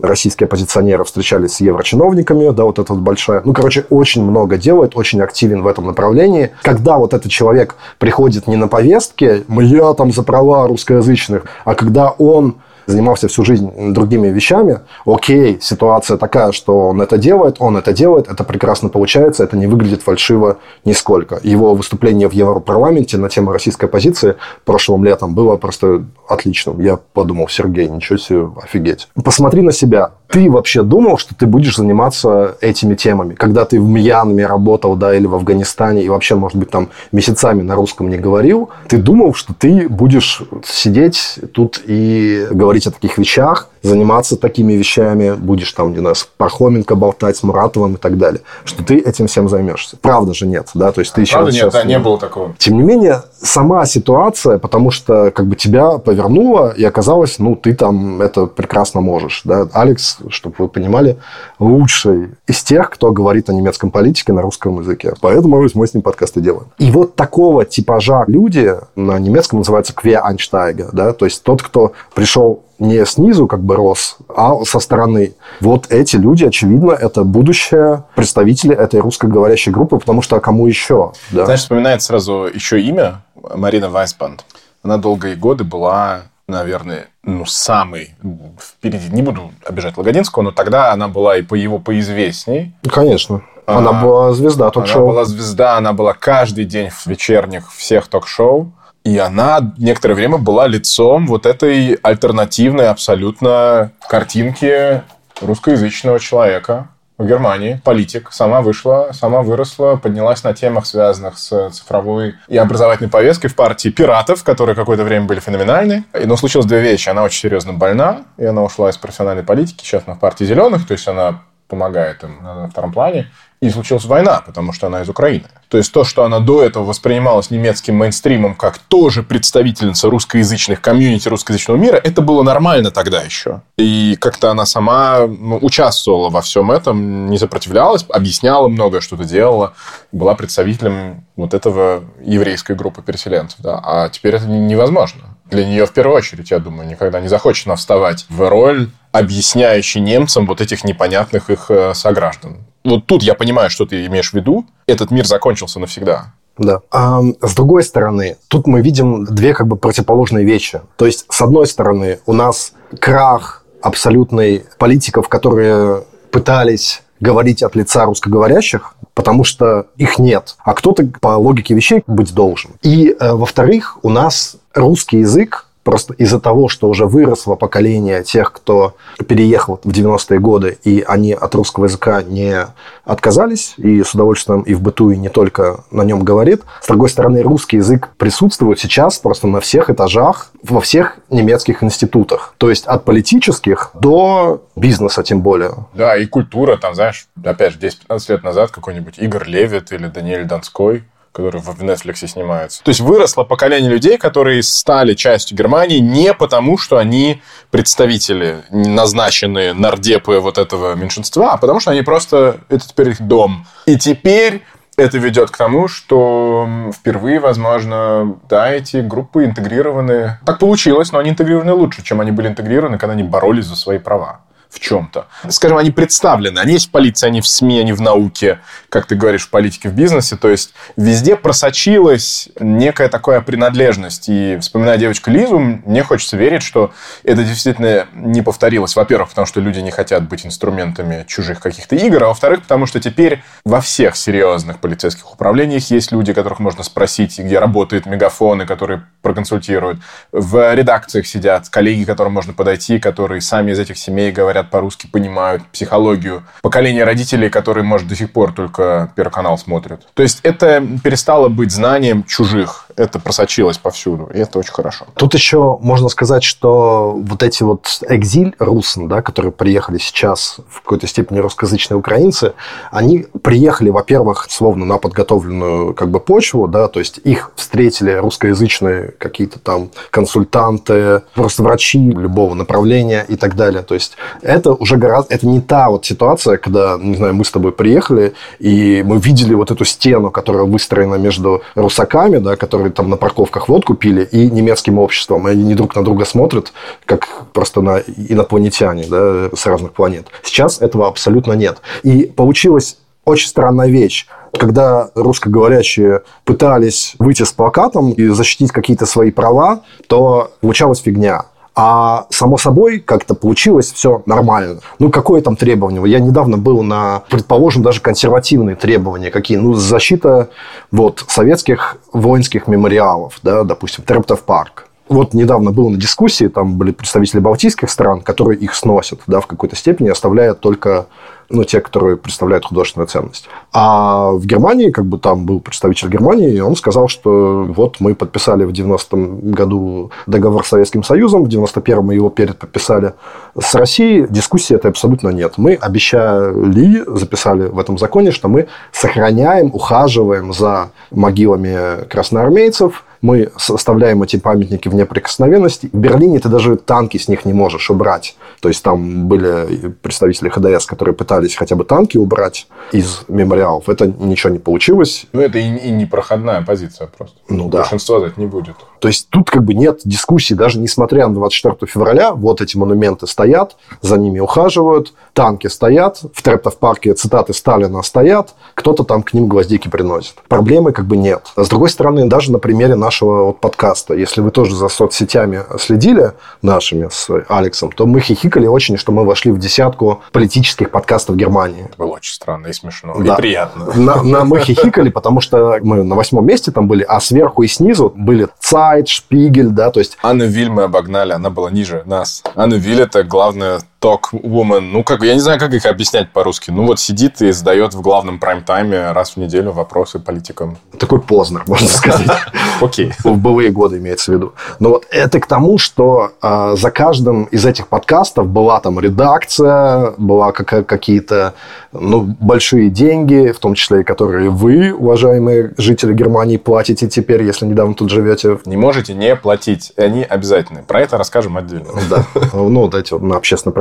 [0.00, 3.42] российские оппозиционеры встречались с еврочиновниками, да, вот это вот большая.
[3.44, 6.50] Ну, короче, очень много делает, очень активен в этом направлении.
[6.62, 12.10] Когда вот этот человек приходит не на повестке, я там за права русскоязычных, а когда
[12.10, 12.56] он
[12.88, 18.28] занимался всю жизнь другими вещами, окей, ситуация такая, что он это делает, он это делает,
[18.28, 21.38] это прекрасно получается, это не выглядит фальшиво нисколько.
[21.42, 26.80] Его выступление в Европарламенте на тему российской позиции прошлым летом было просто отличным.
[26.80, 29.08] Я подумал, Сергей, ничего себе, офигеть.
[29.22, 30.12] Посмотри на себя.
[30.28, 33.34] Ты вообще думал, что ты будешь заниматься этими темами?
[33.34, 37.62] Когда ты в Мьянме работал, да, или в Афганистане, и вообще, может быть, там месяцами
[37.62, 43.16] на русском не говорил, ты думал, что ты будешь сидеть тут и говорить о таких
[43.18, 48.18] вещах, заниматься такими вещами, будешь там, не знаю, с Пархоменко болтать, с Муратовым и так
[48.18, 49.96] далее, что ты этим всем займешься.
[50.00, 51.64] Правда же нет, да, то есть ты Правда еще...
[51.64, 52.54] нет, да, не было такого.
[52.58, 57.74] Тем не менее, сама ситуация, потому что как бы тебя повернула, и оказалось, ну, ты
[57.74, 59.68] там это прекрасно можешь, да.
[59.72, 61.18] Алекс, чтобы вы понимали,
[61.58, 65.14] лучший из тех, кто говорит о немецком политике на русском языке.
[65.20, 66.68] Поэтому мы с ним подкасты делаем.
[66.78, 72.62] И вот такого типажа люди на немецком называются кве-айнштайга, да, то есть тот, кто пришел
[72.78, 75.34] не снизу как бы рос, а со стороны.
[75.60, 81.12] Вот эти люди, очевидно, это будущее представители этой русскоговорящей группы, потому что а кому еще?
[81.30, 81.44] Да?
[81.44, 83.22] Знаешь, вспоминает сразу еще имя
[83.54, 84.44] Марина Вайсбанд.
[84.82, 88.16] Она долгие годы была наверное, ну, самый
[88.58, 89.08] впереди.
[89.10, 92.72] Не буду обижать Логодинского, но тогда она была и по его поизвестней.
[92.90, 93.42] Конечно.
[93.66, 95.04] Она а, была звезда ток-шоу.
[95.04, 98.72] Она была звезда, она была каждый день в вечерних всех ток-шоу.
[99.04, 105.02] И она некоторое время была лицом вот этой альтернативной абсолютно картинки
[105.40, 106.88] русскоязычного человека
[107.18, 107.80] в Германии.
[107.84, 108.28] Политик.
[108.32, 113.88] Сама вышла, сама выросла, поднялась на темах, связанных с цифровой и образовательной повесткой в партии
[113.88, 116.04] пиратов, которые какое-то время были феноменальны.
[116.14, 117.08] Но случилось две вещи.
[117.08, 119.84] Она очень серьезно больна, и она ушла из профессиональной политики.
[119.84, 123.30] Сейчас она в партии зеленых, то есть она помогает им на втором плане.
[123.60, 125.46] И случилась война, потому что она из Украины.
[125.68, 131.26] То есть то, что она до этого воспринималась немецким мейнстримом как тоже представительница русскоязычных комьюнити
[131.28, 133.62] русскоязычного мира, это было нормально тогда еще.
[133.76, 139.74] И как-то она сама ну, участвовала во всем этом, не сопротивлялась, объясняла многое, что-то делала,
[140.12, 143.58] была представителем вот этого еврейской группы переселенцев.
[143.58, 143.80] Да.
[143.82, 145.36] А теперь это невозможно.
[145.50, 150.00] Для нее в первую очередь, я думаю, никогда не захочет она вставать в роль объясняющий
[150.00, 152.58] немцам вот этих непонятных их э, сограждан
[152.88, 154.66] вот тут я понимаю, что ты имеешь в виду.
[154.86, 156.32] Этот мир закончился навсегда.
[156.56, 156.80] Да.
[156.90, 160.80] А с другой стороны, тут мы видим две как бы противоположные вещи.
[160.96, 166.02] То есть, с одной стороны, у нас крах абсолютной политиков, которые
[166.32, 170.56] пытались говорить от лица русскоговорящих, потому что их нет.
[170.64, 172.72] А кто-то по логике вещей быть должен.
[172.82, 178.52] И, э, во-вторых, у нас русский язык Просто из-за того, что уже выросло поколение тех,
[178.52, 178.94] кто
[179.26, 182.66] переехал в 90-е годы, и они от русского языка не
[183.04, 186.60] отказались, и с удовольствием и в быту, и не только на нем говорит.
[186.82, 192.52] С другой стороны, русский язык присутствует сейчас просто на всех этажах, во всех немецких институтах.
[192.58, 195.72] То есть от политических до бизнеса тем более.
[195.94, 200.44] Да, и культура, там, знаешь, опять же, 10-15 лет назад какой-нибудь Игорь Левит или Даниэль
[200.44, 202.82] Донской– который в Netflix снимается.
[202.82, 209.72] То есть выросло поколение людей, которые стали частью Германии не потому, что они представители, назначенные
[209.72, 212.60] нардепы вот этого меньшинства, а потому что они просто...
[212.68, 213.66] Это теперь их дом.
[213.86, 214.62] И теперь
[214.96, 220.38] это ведет к тому, что впервые, возможно, да, эти группы интегрированы.
[220.44, 223.98] Так получилось, но они интегрированы лучше, чем они были интегрированы, когда они боролись за свои
[223.98, 224.40] права
[224.70, 225.28] в чем-то.
[225.48, 226.58] Скажем, они представлены.
[226.58, 228.60] Они есть в полиции, они в СМИ, они в науке,
[228.90, 230.36] как ты говоришь, в политике, в бизнесе.
[230.36, 234.28] То есть везде просочилась некая такая принадлежность.
[234.28, 236.92] И вспоминая девочку Лизу, мне хочется верить, что
[237.24, 238.94] это действительно не повторилось.
[238.94, 243.00] Во-первых, потому что люди не хотят быть инструментами чужих каких-то игр, а во-вторых, потому что
[243.00, 249.04] теперь во всех серьезных полицейских управлениях есть люди, которых можно спросить, где работают мегафоны, которые
[249.22, 250.00] проконсультируют.
[250.32, 255.06] В редакциях сидят коллеги, которым можно подойти, которые сами из этих семей говорят, говорят по-русски,
[255.06, 256.42] понимают психологию.
[256.62, 260.06] Поколение родителей, которые, может, до сих пор только Первый канал смотрят.
[260.14, 262.87] То есть это перестало быть знанием чужих.
[262.98, 265.06] Это просочилось повсюду, и это очень хорошо.
[265.14, 270.82] Тут еще можно сказать, что вот эти вот экзиль русин, да, которые приехали сейчас в
[270.82, 272.54] какой-то степени русскоязычные украинцы,
[272.90, 279.12] они приехали, во-первых, словно на подготовленную как бы почву, да, то есть их встретили русскоязычные
[279.18, 283.82] какие-то там консультанты, просто врачи любого направления и так далее.
[283.82, 287.50] То есть это уже гораздо, это не та вот ситуация, когда, не знаю, мы с
[287.50, 293.10] тобой приехали, и мы видели вот эту стену, которая выстроена между русаками, да, которые там
[293.10, 295.48] на парковках водку пили, и немецким обществом.
[295.48, 296.72] И они друг на друга смотрят,
[297.04, 300.26] как просто на инопланетяне да, с разных планет.
[300.42, 301.78] Сейчас этого абсолютно нет.
[302.02, 304.26] И получилось очень странная вещь.
[304.58, 311.44] Когда русскоговорящие пытались выйти с плакатом и защитить какие-то свои права, то получалась фигня.
[311.80, 314.80] А само собой как-то получилось все нормально.
[314.98, 316.02] Ну, какое там требование?
[316.10, 319.30] Я недавно был на, предположим, даже консервативные требования.
[319.30, 319.58] Какие?
[319.58, 320.48] Ну, защита
[320.90, 324.88] вот, советских воинских мемориалов, да, допустим, Трептов парк.
[325.08, 329.46] Вот недавно был на дискуссии, там были представители балтийских стран, которые их сносят да, в
[329.46, 331.06] какой-то степени, оставляя только
[331.50, 333.48] ну, те, которые представляют художественную ценность.
[333.72, 338.14] А в Германии, как бы там был представитель Германии, и он сказал, что вот мы
[338.14, 343.14] подписали в 90-м году договор с Советским Союзом, в 91-м мы его перед подписали
[343.58, 344.26] с Россией.
[344.28, 345.54] Дискуссии это абсолютно нет.
[345.56, 354.22] Мы обещали, записали в этом законе, что мы сохраняем, ухаживаем за могилами красноармейцев, мы оставляем
[354.22, 355.90] эти памятники в неприкосновенности.
[355.92, 358.36] В Берлине ты даже танки с них не можешь убрать.
[358.60, 363.88] То есть там были представители ХДС, которые пытались хотя бы танки убрать из мемориалов.
[363.88, 365.26] Это ничего не получилось.
[365.32, 367.36] Ну, это и, и непроходная позиция просто.
[367.48, 367.78] Ну да.
[367.78, 368.76] Большинство это не будет.
[369.00, 373.26] То есть тут как бы нет дискуссий, даже несмотря на 24 февраля, вот эти монументы
[373.26, 379.46] стоят, за ними ухаживают, танки стоят, в Трептов-парке цитаты Сталина стоят, кто-то там к ним
[379.46, 380.34] гвоздики приносит.
[380.48, 381.42] Проблемы как бы нет.
[381.56, 385.62] А с другой стороны, даже на примере нашего вот подкаста, если вы тоже за соцсетями
[385.78, 386.32] следили
[386.62, 391.84] нашими с Алексом, то мы хихикали очень, что мы вошли в десятку политических подкастов Германии.
[391.86, 393.34] Это было очень странно и смешно, да.
[393.34, 393.92] и приятно.
[393.94, 397.66] На, на, мы хихикали, потому что мы на восьмом месте там были, а сверху и
[397.66, 400.18] снизу были Сайт, Шпигель, да, то есть...
[400.22, 402.42] Анну Виль мы обогнали, она была ниже нас.
[402.54, 404.92] Анну Виль это главная ток-вумен.
[404.92, 406.70] Ну, как, я не знаю, как их объяснять по-русски.
[406.70, 410.78] Ну, вот сидит и задает в главном прайм-тайме раз в неделю вопросы политикам.
[410.98, 412.28] Такой Познер, можно сказать.
[412.80, 413.12] Окей.
[413.24, 414.54] В былые годы имеется в виду.
[414.78, 420.14] Но вот это к тому, что а, за каждым из этих подкастов была там редакция,
[420.16, 421.54] была какие-то
[421.92, 427.66] ну, большие деньги, в том числе и которые вы, уважаемые жители Германии, платите теперь, если
[427.66, 428.58] недавно тут живете.
[428.64, 429.92] Не можете не платить.
[429.96, 430.82] Они обязательны.
[430.82, 431.88] Про это расскажем отдельно.
[432.08, 432.24] Да.
[432.52, 433.22] Ну, вот эти вот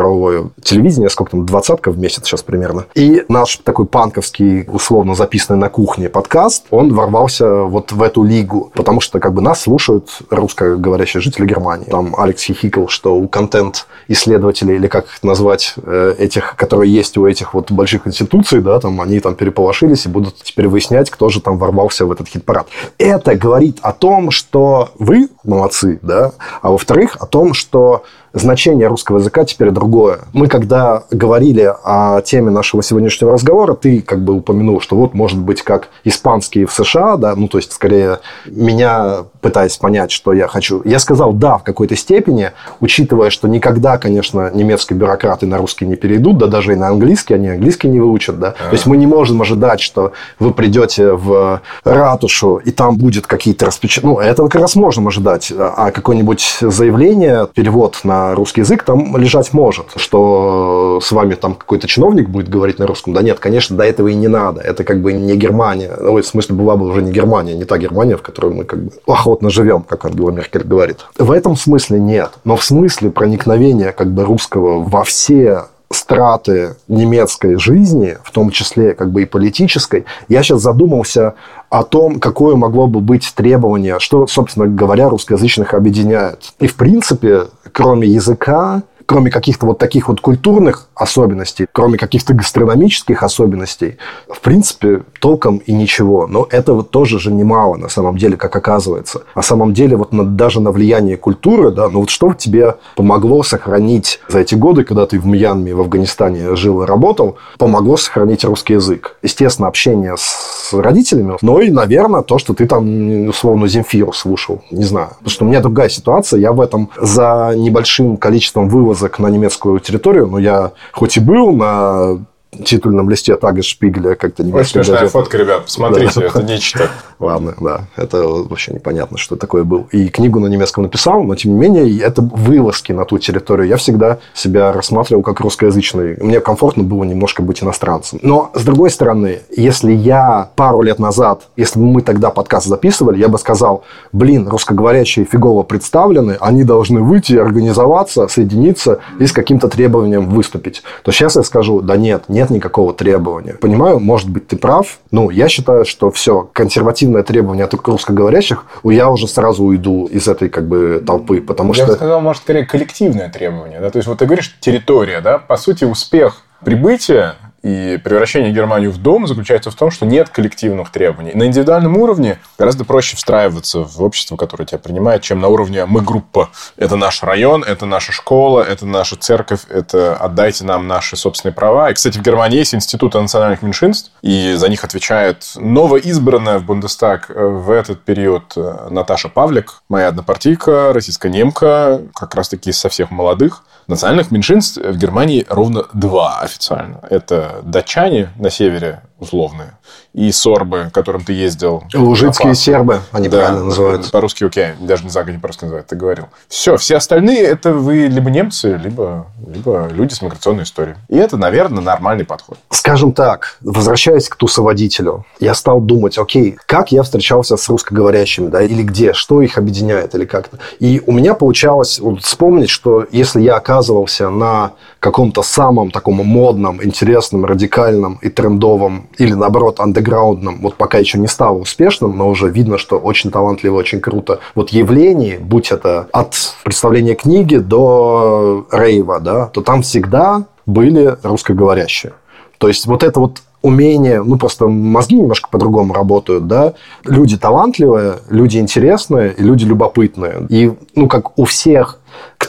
[0.08, 2.86] общественно-правовое телевидение, сколько там, двадцатка в месяц сейчас примерно.
[2.95, 8.72] И наш такой панковский, условно записанный на кухне подкаст, он ворвался вот в эту лигу,
[8.74, 11.86] потому что как бы нас слушают русскоговорящие жители Германии.
[11.86, 17.26] Там Алекс хихикал, что у контент-исследователей, или как их назвать, э, этих, которые есть у
[17.26, 21.41] этих вот больших институций, да, там они там переполошились и будут теперь выяснять, кто же
[21.41, 22.68] там ворвался в этот хит-парад.
[22.97, 26.32] Это говорит о том, что вы молодцы, да,
[26.62, 28.03] а во-вторых, о том, что
[28.34, 30.19] значение русского языка теперь другое.
[30.34, 35.39] Мы, когда говорили о теме нашего сегодняшнего разговора, ты как бы упомянул, что вот может
[35.39, 40.47] быть как испанский в США, да, ну то есть скорее меня пытаясь понять, что я
[40.47, 40.82] хочу.
[40.84, 45.95] Я сказал да в какой-то степени, учитывая, что никогда, конечно, немецкие бюрократы на русский не
[45.95, 48.47] перейдут, да даже и на английский, они английский не выучат, да.
[48.49, 48.69] А-а-а.
[48.69, 53.67] То есть мы не можем ожидать, что вы придете в ратушу и там будет какие-то
[53.67, 54.05] распечатки.
[54.05, 55.53] Ну, этого как раз можем ожидать.
[55.57, 59.88] А какое-нибудь заявление, перевод на русский язык там лежать может.
[59.95, 63.13] Что с вами там какой-то чиновник будет говорить на русском.
[63.13, 64.61] Да нет, конечно, до этого и не надо.
[64.61, 65.95] Это как бы не Германия.
[65.99, 68.84] Ну, в смысле, была бы уже не Германия, не та Германия, в которой мы как
[68.84, 71.05] бы охотно живем, как Ангела Меркель говорит.
[71.18, 72.32] В этом смысле нет.
[72.43, 78.93] Но в смысле проникновения как бы русского во все страты немецкой жизни, в том числе
[78.93, 81.35] как бы и политической, я сейчас задумался
[81.69, 86.53] о том, какое могло бы быть требование, что, собственно говоря, русскоязычных объединяет.
[86.59, 93.24] И, в принципе, кроме языка, кроме каких-то вот таких вот культурных особенностей, кроме каких-то гастрономических
[93.24, 93.97] особенностей,
[94.28, 96.28] в принципе, толком и ничего.
[96.28, 99.24] Но этого тоже же немало, на самом деле, как оказывается.
[99.34, 103.43] На самом деле, вот на, даже на влияние культуры, да, ну вот что тебе помогло
[103.43, 108.43] сохранить за эти годы, когда ты в Мьянме, в Афганистане жил и работал, помогло сохранить
[108.43, 109.16] русский язык?
[109.24, 114.62] Естественно, общение с родителями, но и, наверное, то, что ты там, условно, Земфиру слушал.
[114.70, 115.10] Не знаю.
[115.20, 116.41] Потому что у меня другая ситуация.
[116.41, 121.19] Я в этом за небольшим количеством вывоза вылазок на немецкую территорию, но я хоть и
[121.19, 122.19] был на
[122.51, 125.11] титульном листе Тага Шпигеля, как-то немецкая Очень смешная газета.
[125.11, 126.89] фотка, ребят, посмотрите, это нечто.
[127.19, 127.81] Ладно, да.
[127.95, 129.87] Это вообще непонятно, что такое был.
[129.91, 133.67] И книгу на немецком написал, но тем не менее, это вылазки на ту территорию.
[133.67, 136.17] Я всегда себя рассматривал как русскоязычный.
[136.21, 138.19] Мне комфортно было немножко быть иностранцем.
[138.21, 143.19] Но, с другой стороны, если я пару лет назад, если бы мы тогда подкаст записывали,
[143.19, 149.67] я бы сказал, блин, русскоговорящие фигово представлены, они должны выйти, организоваться, соединиться и с каким-то
[149.67, 150.83] требованием выступить.
[151.03, 153.53] То сейчас я скажу, да нет, нет никакого требования.
[153.53, 154.99] Понимаю, может быть, ты прав.
[155.11, 160.49] Ну, я считаю, что все, консервативное требование от русскоговорящих, я уже сразу уйду из этой
[160.49, 161.83] как бы толпы, потому я что...
[161.83, 163.79] Я бы сказал, может, скорее коллективное требование.
[163.79, 163.89] Да?
[163.89, 168.97] То есть, вот ты говоришь, территория, да, по сути, успех прибытия и превращение Германии в
[168.97, 171.32] дом заключается в том, что нет коллективных требований.
[171.34, 176.01] На индивидуальном уровне гораздо проще встраиваться в общество, которое тебя принимает, чем на уровне «мы
[176.01, 176.49] группа».
[176.78, 181.89] Это наш район, это наша школа, это наша церковь, это отдайте нам наши собственные права.
[181.89, 187.30] И, кстати, в Германии есть институт национальных меньшинств, и за них отвечает новоизбранная в Бундестаг
[187.30, 193.12] э, в этот период э, Наташа Павлик, моя однопартийка, российская немка, как раз-таки со всех
[193.12, 193.64] молодых.
[193.88, 196.99] Национальных меньшинств в Германии ровно два официально.
[197.09, 199.78] Это датчане на севере, условные,
[200.13, 201.84] и сорбы, которым ты ездил.
[201.93, 204.11] Лужицкие сербы, они да, правильно называются.
[204.11, 206.26] По-русски окей, даже не знаю, как они по-русски называют, ты говорил.
[206.47, 210.95] Все, все остальные это вы либо немцы, либо, либо люди с миграционной историей.
[211.09, 212.57] И это, наверное, нормальный подход.
[212.70, 218.61] Скажем так, возвращаясь к тусоводителю, я стал думать, окей, как я встречался с русскоговорящими, да,
[218.61, 220.59] или где, что их объединяет, или как-то.
[220.80, 226.83] И у меня получалось вот, вспомнить, что если я оказывался на каком-то самом таком модном,
[226.83, 232.49] интересном, радикальном и трендовом, или наоборот, андеграундном, вот пока еще не стало успешным, но уже
[232.49, 239.19] видно, что очень талантливо, очень круто, вот явлений, будь это от представления книги до рейва,
[239.19, 242.13] да, то там всегда были русскоговорящие.
[242.57, 246.73] То есть вот это вот умение, ну просто мозги немножко по-другому работают, да.
[247.05, 250.45] Люди талантливые, люди интересные люди любопытные.
[250.49, 251.99] И, ну, как у всех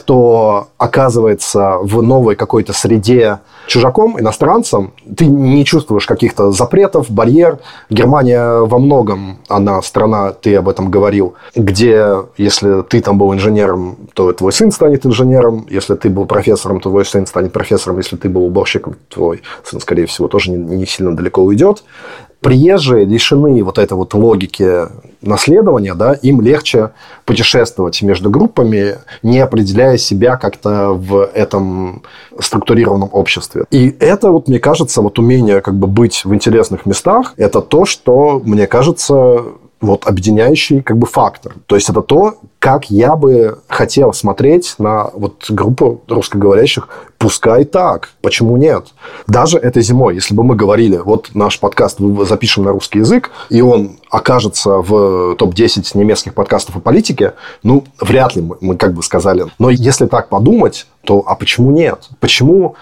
[0.09, 7.59] кто оказывается в новой какой-то среде чужаком, иностранцем, ты не чувствуешь каких-то запретов, барьер.
[7.91, 13.97] Германия во многом, она страна, ты об этом говорил, где, если ты там был инженером,
[14.15, 18.15] то твой сын станет инженером, если ты был профессором, то твой сын станет профессором, если
[18.15, 21.83] ты был уборщиком, твой сын, скорее всего, тоже не сильно далеко уйдет
[22.41, 24.87] приезжие лишены вот этой вот логики
[25.21, 26.91] наследования, да, им легче
[27.25, 32.03] путешествовать между группами, не определяя себя как-то в этом
[32.39, 33.65] структурированном обществе.
[33.71, 37.85] И это, вот, мне кажется, вот умение как бы быть в интересных местах, это то,
[37.85, 39.43] что, мне кажется,
[39.81, 41.55] вот объединяющий как бы фактор.
[41.65, 48.09] То есть это то, как я бы хотел смотреть на вот группу русскоговорящих, пускай так,
[48.21, 48.87] почему нет?
[49.27, 53.61] Даже этой зимой, если бы мы говорили, вот наш подкаст запишем на русский язык, и
[53.61, 59.01] он окажется в топ-10 немецких подкастов о политике, ну, вряд ли мы, мы как бы
[59.03, 59.45] сказали.
[59.59, 62.09] Но если так подумать, то а почему нет?
[62.19, 62.75] Почему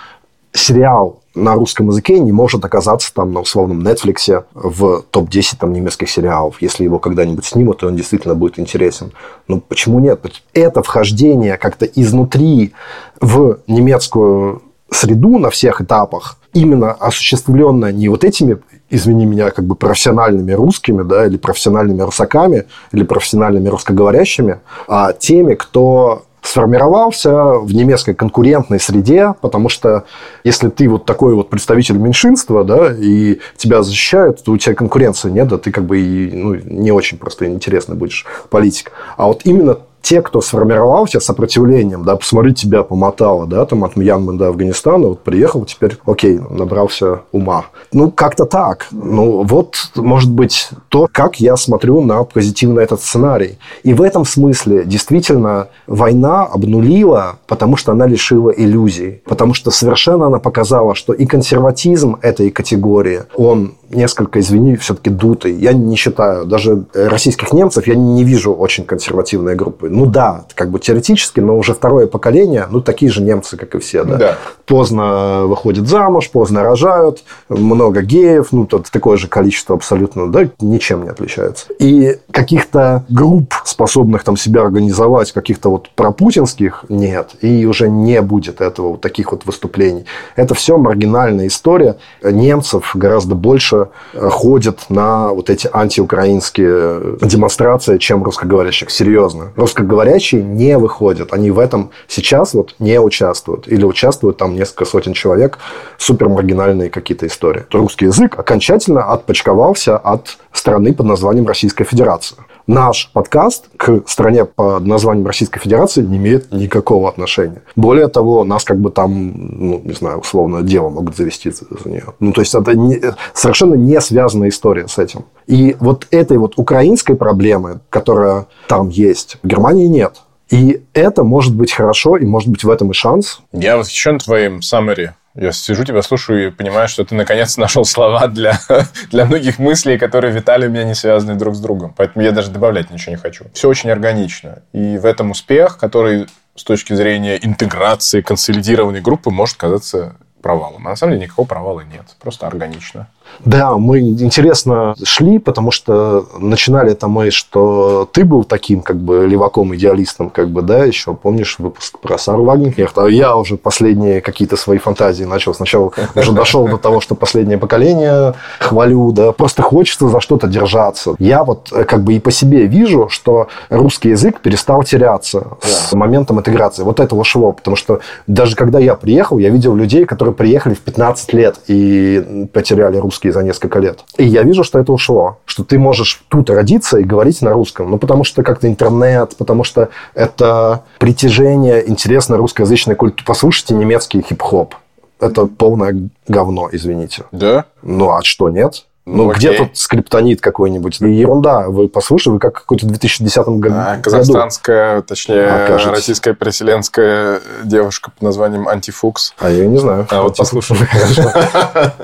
[0.53, 6.09] сериал на русском языке не может оказаться там на условном Netflix в топ-10 там, немецких
[6.09, 6.61] сериалов.
[6.61, 9.11] Если его когда-нибудь снимут, то он действительно будет интересен.
[9.47, 10.19] Ну, почему нет?
[10.53, 12.73] Это вхождение как-то изнутри
[13.21, 18.57] в немецкую среду на всех этапах, именно осуществленное не вот этими
[18.89, 25.55] извини меня, как бы профессиональными русскими, да, или профессиональными русаками, или профессиональными русскоговорящими, а теми,
[25.55, 30.05] кто сформировался в немецкой конкурентной среде, потому что
[30.43, 35.29] если ты вот такой вот представитель меньшинства, да, и тебя защищают, то у тебя конкуренции
[35.29, 38.93] нет, да, ты как бы и, ну, не очень просто интересный будешь политик.
[39.17, 39.77] А вот именно
[40.07, 45.19] те, кто сформировался сопротивлением, да, посмотри, тебя помотало, да, там от Мьянмы до Афганистана, вот
[45.19, 47.65] приехал, теперь, окей, набрался ума.
[47.91, 48.87] Ну, как-то так.
[48.91, 53.57] Ну, вот, может быть, то, как я смотрю на позитивно этот сценарий.
[53.83, 59.21] И в этом смысле, действительно, война обнулила, потому что она лишила иллюзий.
[59.25, 65.53] Потому что совершенно она показала, что и консерватизм этой категории, он несколько, извини, все-таки дутый.
[65.55, 69.89] Я не считаю, даже российских немцев я не вижу очень консервативной группы.
[69.97, 73.79] Ну да, как бы теоретически, но уже второе поколение, ну такие же немцы, как и
[73.79, 74.15] все, да.
[74.17, 74.37] да.
[74.67, 81.03] Поздно выходят замуж, поздно рожают, много геев, ну тут такое же количество абсолютно, да, ничем
[81.03, 81.65] не отличается.
[81.79, 87.31] И каких-то групп, способных там себя организовать, каких-то вот пропутинских, нет.
[87.41, 90.05] И уже не будет этого, вот таких вот выступлений.
[90.35, 91.97] Это все маргинальная история.
[92.21, 98.91] Немцев гораздо больше э, ходят на вот эти антиукраинские демонстрации, чем русскоговорящих.
[98.91, 99.53] Серьезно.
[99.77, 101.33] Русскоговорящие не выходят.
[101.33, 103.67] Они в этом сейчас вот не участвуют.
[103.67, 105.59] Или участвуют там несколько сотен человек.
[105.99, 107.63] Супер маргинальные какие-то истории.
[107.71, 112.39] Русский язык окончательно отпочковался от страны под названием Российская Федерация.
[112.67, 117.61] Наш подкаст к стране под названием Российской Федерации не имеет никакого отношения.
[117.77, 122.07] Более того, нас как бы там, ну, не знаю, условно, дело могут завести за нее.
[122.19, 123.01] Ну, то есть, это не,
[123.33, 125.23] совершенно не связанная история с этим.
[125.47, 130.23] И вот этой вот украинской проблемы, которая там есть, в Германии нет.
[130.49, 133.39] И это может быть хорошо, и может быть в этом и шанс.
[133.53, 138.27] Я восхищен твоим summary я сижу, тебя слушаю и понимаю, что ты наконец нашел слова
[138.27, 138.59] для,
[139.11, 141.93] для многих мыслей, которые витали у меня не связаны друг с другом.
[141.95, 143.45] Поэтому я даже добавлять ничего не хочу.
[143.53, 144.63] Все очень органично.
[144.73, 150.87] И в этом успех, который с точки зрения интеграции консолидированной группы может казаться провалом.
[150.87, 152.15] А на самом деле никакого провала нет.
[152.19, 153.07] Просто органично.
[153.45, 159.27] Да, мы интересно шли, потому что начинали это мы, что ты был таким как бы
[159.27, 164.57] леваком-идеалистом, как бы, да, еще помнишь выпуск про Сару Вагенкнехт, а я уже последние какие-то
[164.57, 165.53] свои фантазии начал.
[165.53, 171.15] Сначала уже дошел до того, что последнее поколение хвалю, да, просто хочется за что-то держаться.
[171.19, 175.93] Я вот э, как бы и по себе вижу, что русский язык перестал теряться с
[175.93, 176.83] моментом интеграции.
[176.83, 180.79] Вот это ушло, потому что даже когда я приехал, я видел людей, которые приехали в
[180.79, 183.99] 15 лет и потеряли русский русский за несколько лет.
[184.17, 185.37] И я вижу, что это ушло.
[185.45, 187.89] Что ты можешь тут родиться и говорить на русском.
[187.89, 193.25] Ну, потому что как-то интернет, потому что это притяжение интересной русскоязычной культуры.
[193.25, 194.75] Послушайте немецкий хип-хоп.
[195.19, 197.23] Это полное говно, извините.
[197.31, 197.65] Да?
[197.81, 198.85] Ну, а что, нет?
[199.07, 200.99] Ну, ну где тут скриптонит какой-нибудь?
[200.99, 201.69] Ерунда.
[201.69, 203.75] Вы послушали, вы как какой-то 2010 году.
[203.77, 205.91] А, казахстанская, точнее, Окажется.
[205.91, 209.33] российская переселенская девушка под названием Антифукс.
[209.39, 210.07] А я не знаю.
[210.09, 210.79] А вот послушали.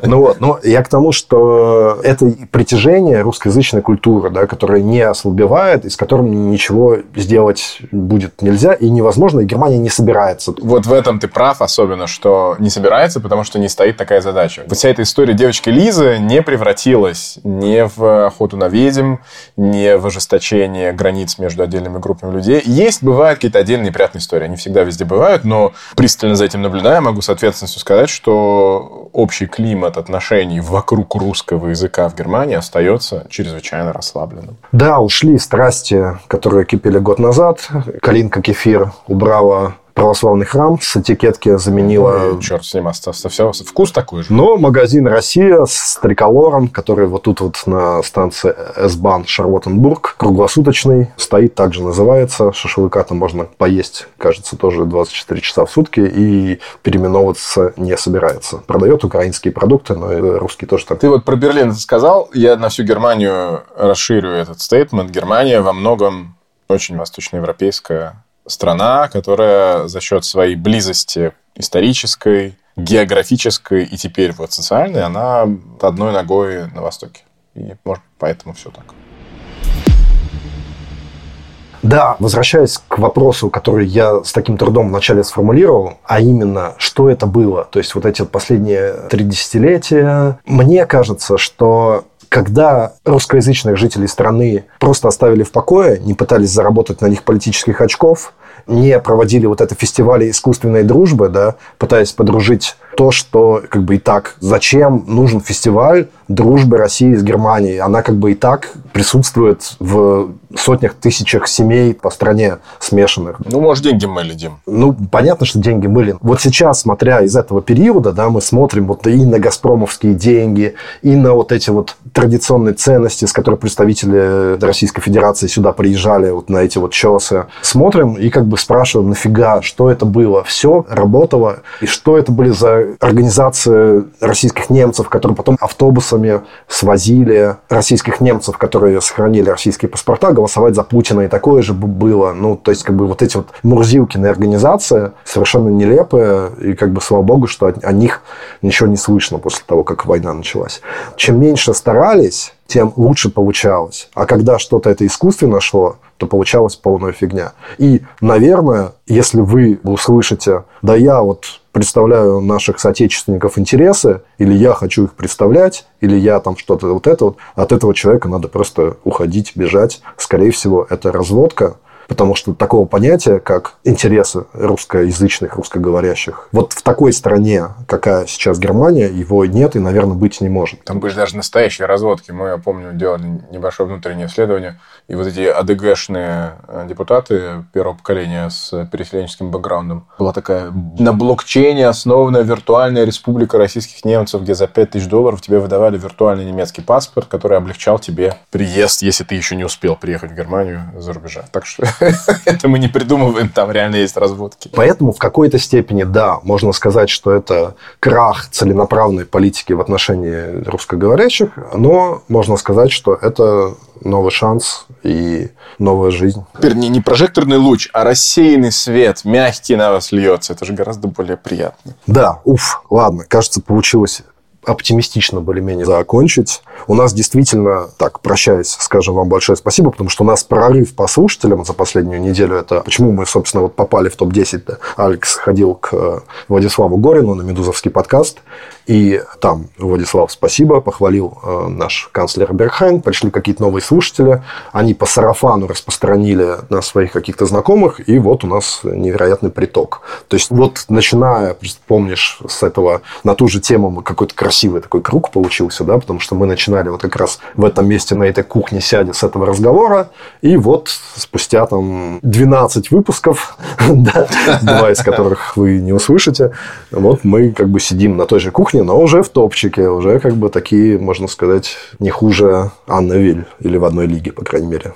[0.04, 5.86] Ну вот, ну я к тому, что это притяжение русскоязычной культуры, да, которая не ослабевает,
[5.86, 10.54] и с которым ничего сделать будет нельзя и невозможно, и Германия не собирается.
[10.62, 14.64] Вот в этом ты прав, особенно, что не собирается, потому что не стоит такая задача.
[14.72, 19.16] Вся эта история девочки Лизы не превратилась превратилось не в охоту на ведьм,
[19.58, 22.62] не в ожесточение границ между отдельными группами людей.
[22.66, 24.46] Есть, бывают какие-то отдельные приятные истории.
[24.46, 29.48] Они всегда везде бывают, но пристально за этим наблюдая, могу с ответственностью сказать, что общий
[29.48, 34.58] климат отношений вокруг русского языка в Германии остается чрезвычайно расслабленным.
[34.72, 37.68] Да, ушли страсти, которые кипели год назад.
[38.02, 42.34] Калинка Кефир убрала православный храм с этикетки заменила...
[42.34, 43.30] Ой, черт с ним остался.
[43.30, 44.34] Все, вкус такой же.
[44.34, 51.56] Но магазин «Россия» с триколором, который вот тут вот на станции S-Bahn Шарлоттенбург, круглосуточный, стоит,
[51.56, 52.52] также называется.
[52.54, 58.58] Шашлыка там можно поесть, кажется, тоже 24 часа в сутки и переименовываться не собирается.
[58.58, 60.98] Продает украинские продукты, но и русские тоже там.
[60.98, 65.12] Ты вот про Берлин сказал, я на всю Германию расширю этот стейтмент.
[65.12, 66.36] Германия во многом
[66.68, 75.48] очень восточноевропейская страна, которая за счет своей близости исторической, географической и теперь вот социальной, она
[75.82, 77.22] одной ногой на Востоке.
[77.56, 78.86] И, может, поэтому все так.
[81.84, 87.26] Да, возвращаясь к вопросу, который я с таким трудом вначале сформулировал, а именно, что это
[87.26, 94.66] было, то есть вот эти последние три десятилетия, мне кажется, что когда русскоязычных жителей страны
[94.80, 98.34] просто оставили в покое, не пытались заработать на них политических очков,
[98.68, 104.00] не проводили вот это фестивали искусственной дружбы, да, пытаясь подружить то, что как бы и
[104.00, 107.78] так, зачем нужен фестиваль дружбы России с Германией.
[107.80, 113.38] Она как бы и так присутствует в сотнях тысячах семей по стране смешанных.
[113.46, 114.60] Ну, может, деньги мыли, Дим.
[114.66, 116.16] Ну, понятно, что деньги мыли.
[116.22, 121.16] Вот сейчас, смотря из этого периода, да, мы смотрим вот и на газпромовские деньги, и
[121.16, 126.60] на вот эти вот традиционные ценности, с которыми представители Российской Федерации сюда приезжали, вот на
[126.60, 127.48] эти вот чесы.
[127.62, 130.44] Смотрим и как бы спрашиваем, нафига, что это было?
[130.44, 131.60] Все работало.
[131.82, 139.02] И что это были за организации российских немцев, которые потом автобусами свозили российских немцев, которые
[139.02, 141.22] сохранили российские паспорта, голосовать за Путина.
[141.22, 142.34] И такое же было.
[142.34, 146.52] Ну, то есть, как бы вот эти вот Мурзилкины организации совершенно нелепые.
[146.62, 148.22] И как бы, слава богу, что о них
[148.62, 150.82] ничего не слышно после того, как война началась.
[151.16, 154.10] Чем меньше старались, тем лучше получалось.
[154.16, 157.54] А когда что-то это искусственно шло, то получалась полная фигня.
[157.78, 165.04] И, наверное, если вы услышите, да я вот представляю наших соотечественников интересы, или я хочу
[165.04, 169.52] их представлять, или я там что-то вот это вот, от этого человека надо просто уходить,
[169.56, 170.02] бежать.
[170.18, 171.76] Скорее всего, это разводка,
[172.08, 179.08] Потому что такого понятия, как интересы русскоязычных, русскоговорящих, вот в такой стране, какая сейчас Германия,
[179.08, 180.84] его нет и, наверное, быть не может.
[180.84, 182.32] Там были даже настоящие разводки.
[182.32, 188.50] Мы, я помню, делали небольшое внутреннее исследование, и вот эти АДГшные э, депутаты первого поколения
[188.50, 190.08] с переселенческим бэкграундом.
[190.18, 195.98] Была такая на блокчейне основанная виртуальная республика российских немцев, где за 5000 долларов тебе выдавали
[195.98, 200.92] виртуальный немецкий паспорт, который облегчал тебе приезд, если ты еще не успел приехать в Германию
[200.98, 201.46] за рубежа.
[201.52, 201.86] Так что
[202.46, 204.70] это мы не придумываем, там реально есть разводки.
[204.74, 211.52] Поэтому в какой-то степени, да, можно сказать, что это крах целенаправленной политики в отношении русскоговорящих,
[211.74, 216.46] но можно сказать, что это новый шанс и новая жизнь.
[216.58, 220.54] Теперь не, не прожекторный луч, а рассеянный свет, мягкий на вас льется.
[220.54, 221.94] Это же гораздо более приятно.
[222.08, 224.24] Да, уф, ладно, кажется, получилось
[224.66, 226.62] оптимистично более-менее закончить.
[226.88, 231.08] У нас действительно, так, прощаясь, скажем вам большое спасибо, потому что у нас прорыв по
[231.08, 232.56] слушателям за последнюю неделю.
[232.56, 234.64] Это почему мы, собственно, вот попали в топ-10.
[234.66, 234.78] Да?
[234.96, 238.40] Алекс ходил к э, Владиславу Горину на «Медузовский подкаст»,
[238.86, 243.02] и там Владислав, спасибо, похвалил э, наш канцлер Берхайн.
[243.02, 244.44] Пришли какие-то новые слушатели.
[244.72, 250.02] Они по сарафану распространили на своих каких-то знакомых, и вот у нас невероятный приток.
[250.28, 251.56] То есть, вот начиная,
[251.88, 256.36] помнишь, с этого, на ту же тему какой-то красивый такой круг получился, да, потому что
[256.36, 260.10] мы начинали вот как раз в этом месте, на этой кухне сядя с этого разговора,
[260.42, 263.58] и вот спустя там 12 выпусков,
[264.62, 266.52] два из которых вы не услышите,
[266.92, 270.34] вот мы как бы сидим на той же кухне, но уже в топчике, уже как
[270.34, 274.94] бы такие, можно сказать, не хуже Анны Виль, или в одной лиге, по крайней мере.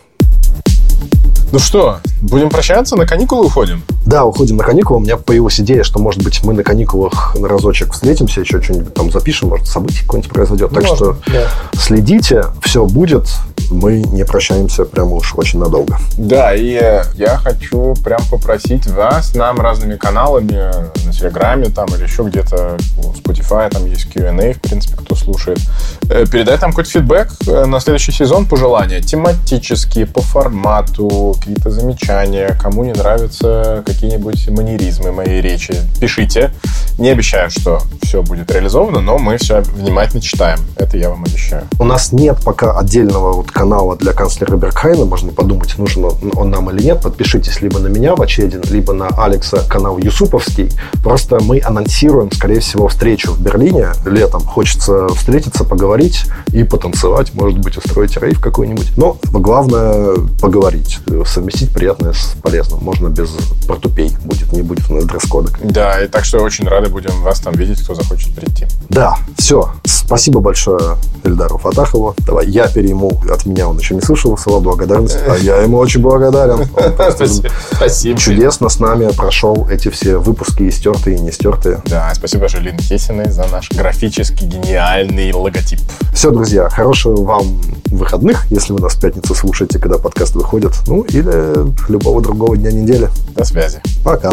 [1.49, 2.97] Ну что, будем прощаться?
[2.97, 3.81] На каникулы уходим?
[4.05, 4.99] Да, уходим на каникулы.
[4.99, 8.93] У меня появилась идея, что, может быть, мы на каникулах на разочек встретимся, еще что-нибудь
[8.93, 10.71] там запишем, может, событие какое-нибудь произойдет.
[10.71, 11.47] Так может, что да.
[11.77, 13.27] следите, все будет.
[13.69, 15.97] Мы не прощаемся прямо уж очень надолго.
[16.17, 20.71] Да, и я хочу прям попросить вас нам разными каналами
[21.05, 25.59] на Телеграме там или еще где-то в Spotify, там есть Q&A, в принципе, кто слушает,
[26.09, 32.57] э, передать там какой-то фидбэк э, на следующий сезон, пожелания тематические, по формату, какие-то замечания,
[32.61, 36.51] кому не нравятся какие-нибудь манеризмы моей речи, пишите.
[36.97, 40.59] Не обещаю, что все будет реализовано, но мы все внимательно читаем.
[40.77, 41.65] Это я вам обещаю.
[41.79, 45.05] У нас нет пока отдельного вот канала для канцлера Беркхайна.
[45.05, 47.01] Можно подумать, нужен он нам или нет.
[47.03, 50.71] Подпишитесь либо на меня в Очедин, либо на Алекса канал Юсуповский.
[51.03, 54.41] Просто мы анонсируем, скорее всего, встречу в Берлине летом.
[54.41, 57.35] Хочется встретиться, поговорить и потанцевать.
[57.35, 58.97] Может быть, устроить рейв какой-нибудь.
[58.97, 62.83] Но главное поговорить совместить приятное с полезным.
[62.83, 63.29] Можно без
[63.67, 65.51] портупей будет, не будет у нас дресс-кода.
[65.61, 68.67] Да, и так что очень рады будем вас там видеть, кто захочет прийти.
[68.89, 69.71] Да, все.
[69.83, 72.15] Спасибо большое Эльдару Фатахову.
[72.25, 73.21] Давай, я перейму.
[73.31, 76.67] От меня он еще не слышал слова благодарности, а я ему очень благодарен.
[77.75, 78.19] Спасибо.
[78.19, 81.81] Чудесно с нами прошел эти все выпуски, стертые и не стертые.
[81.85, 85.79] Да, спасибо большое Лин Хесиной за наш графически гениальный логотип.
[86.13, 90.73] Все, друзья, хорошего вам выходных, если вы нас в пятницу слушаете, когда подкаст выходит.
[90.87, 93.09] Ну, или любого другого дня недели.
[93.35, 93.81] До связи.
[94.03, 94.31] Пока.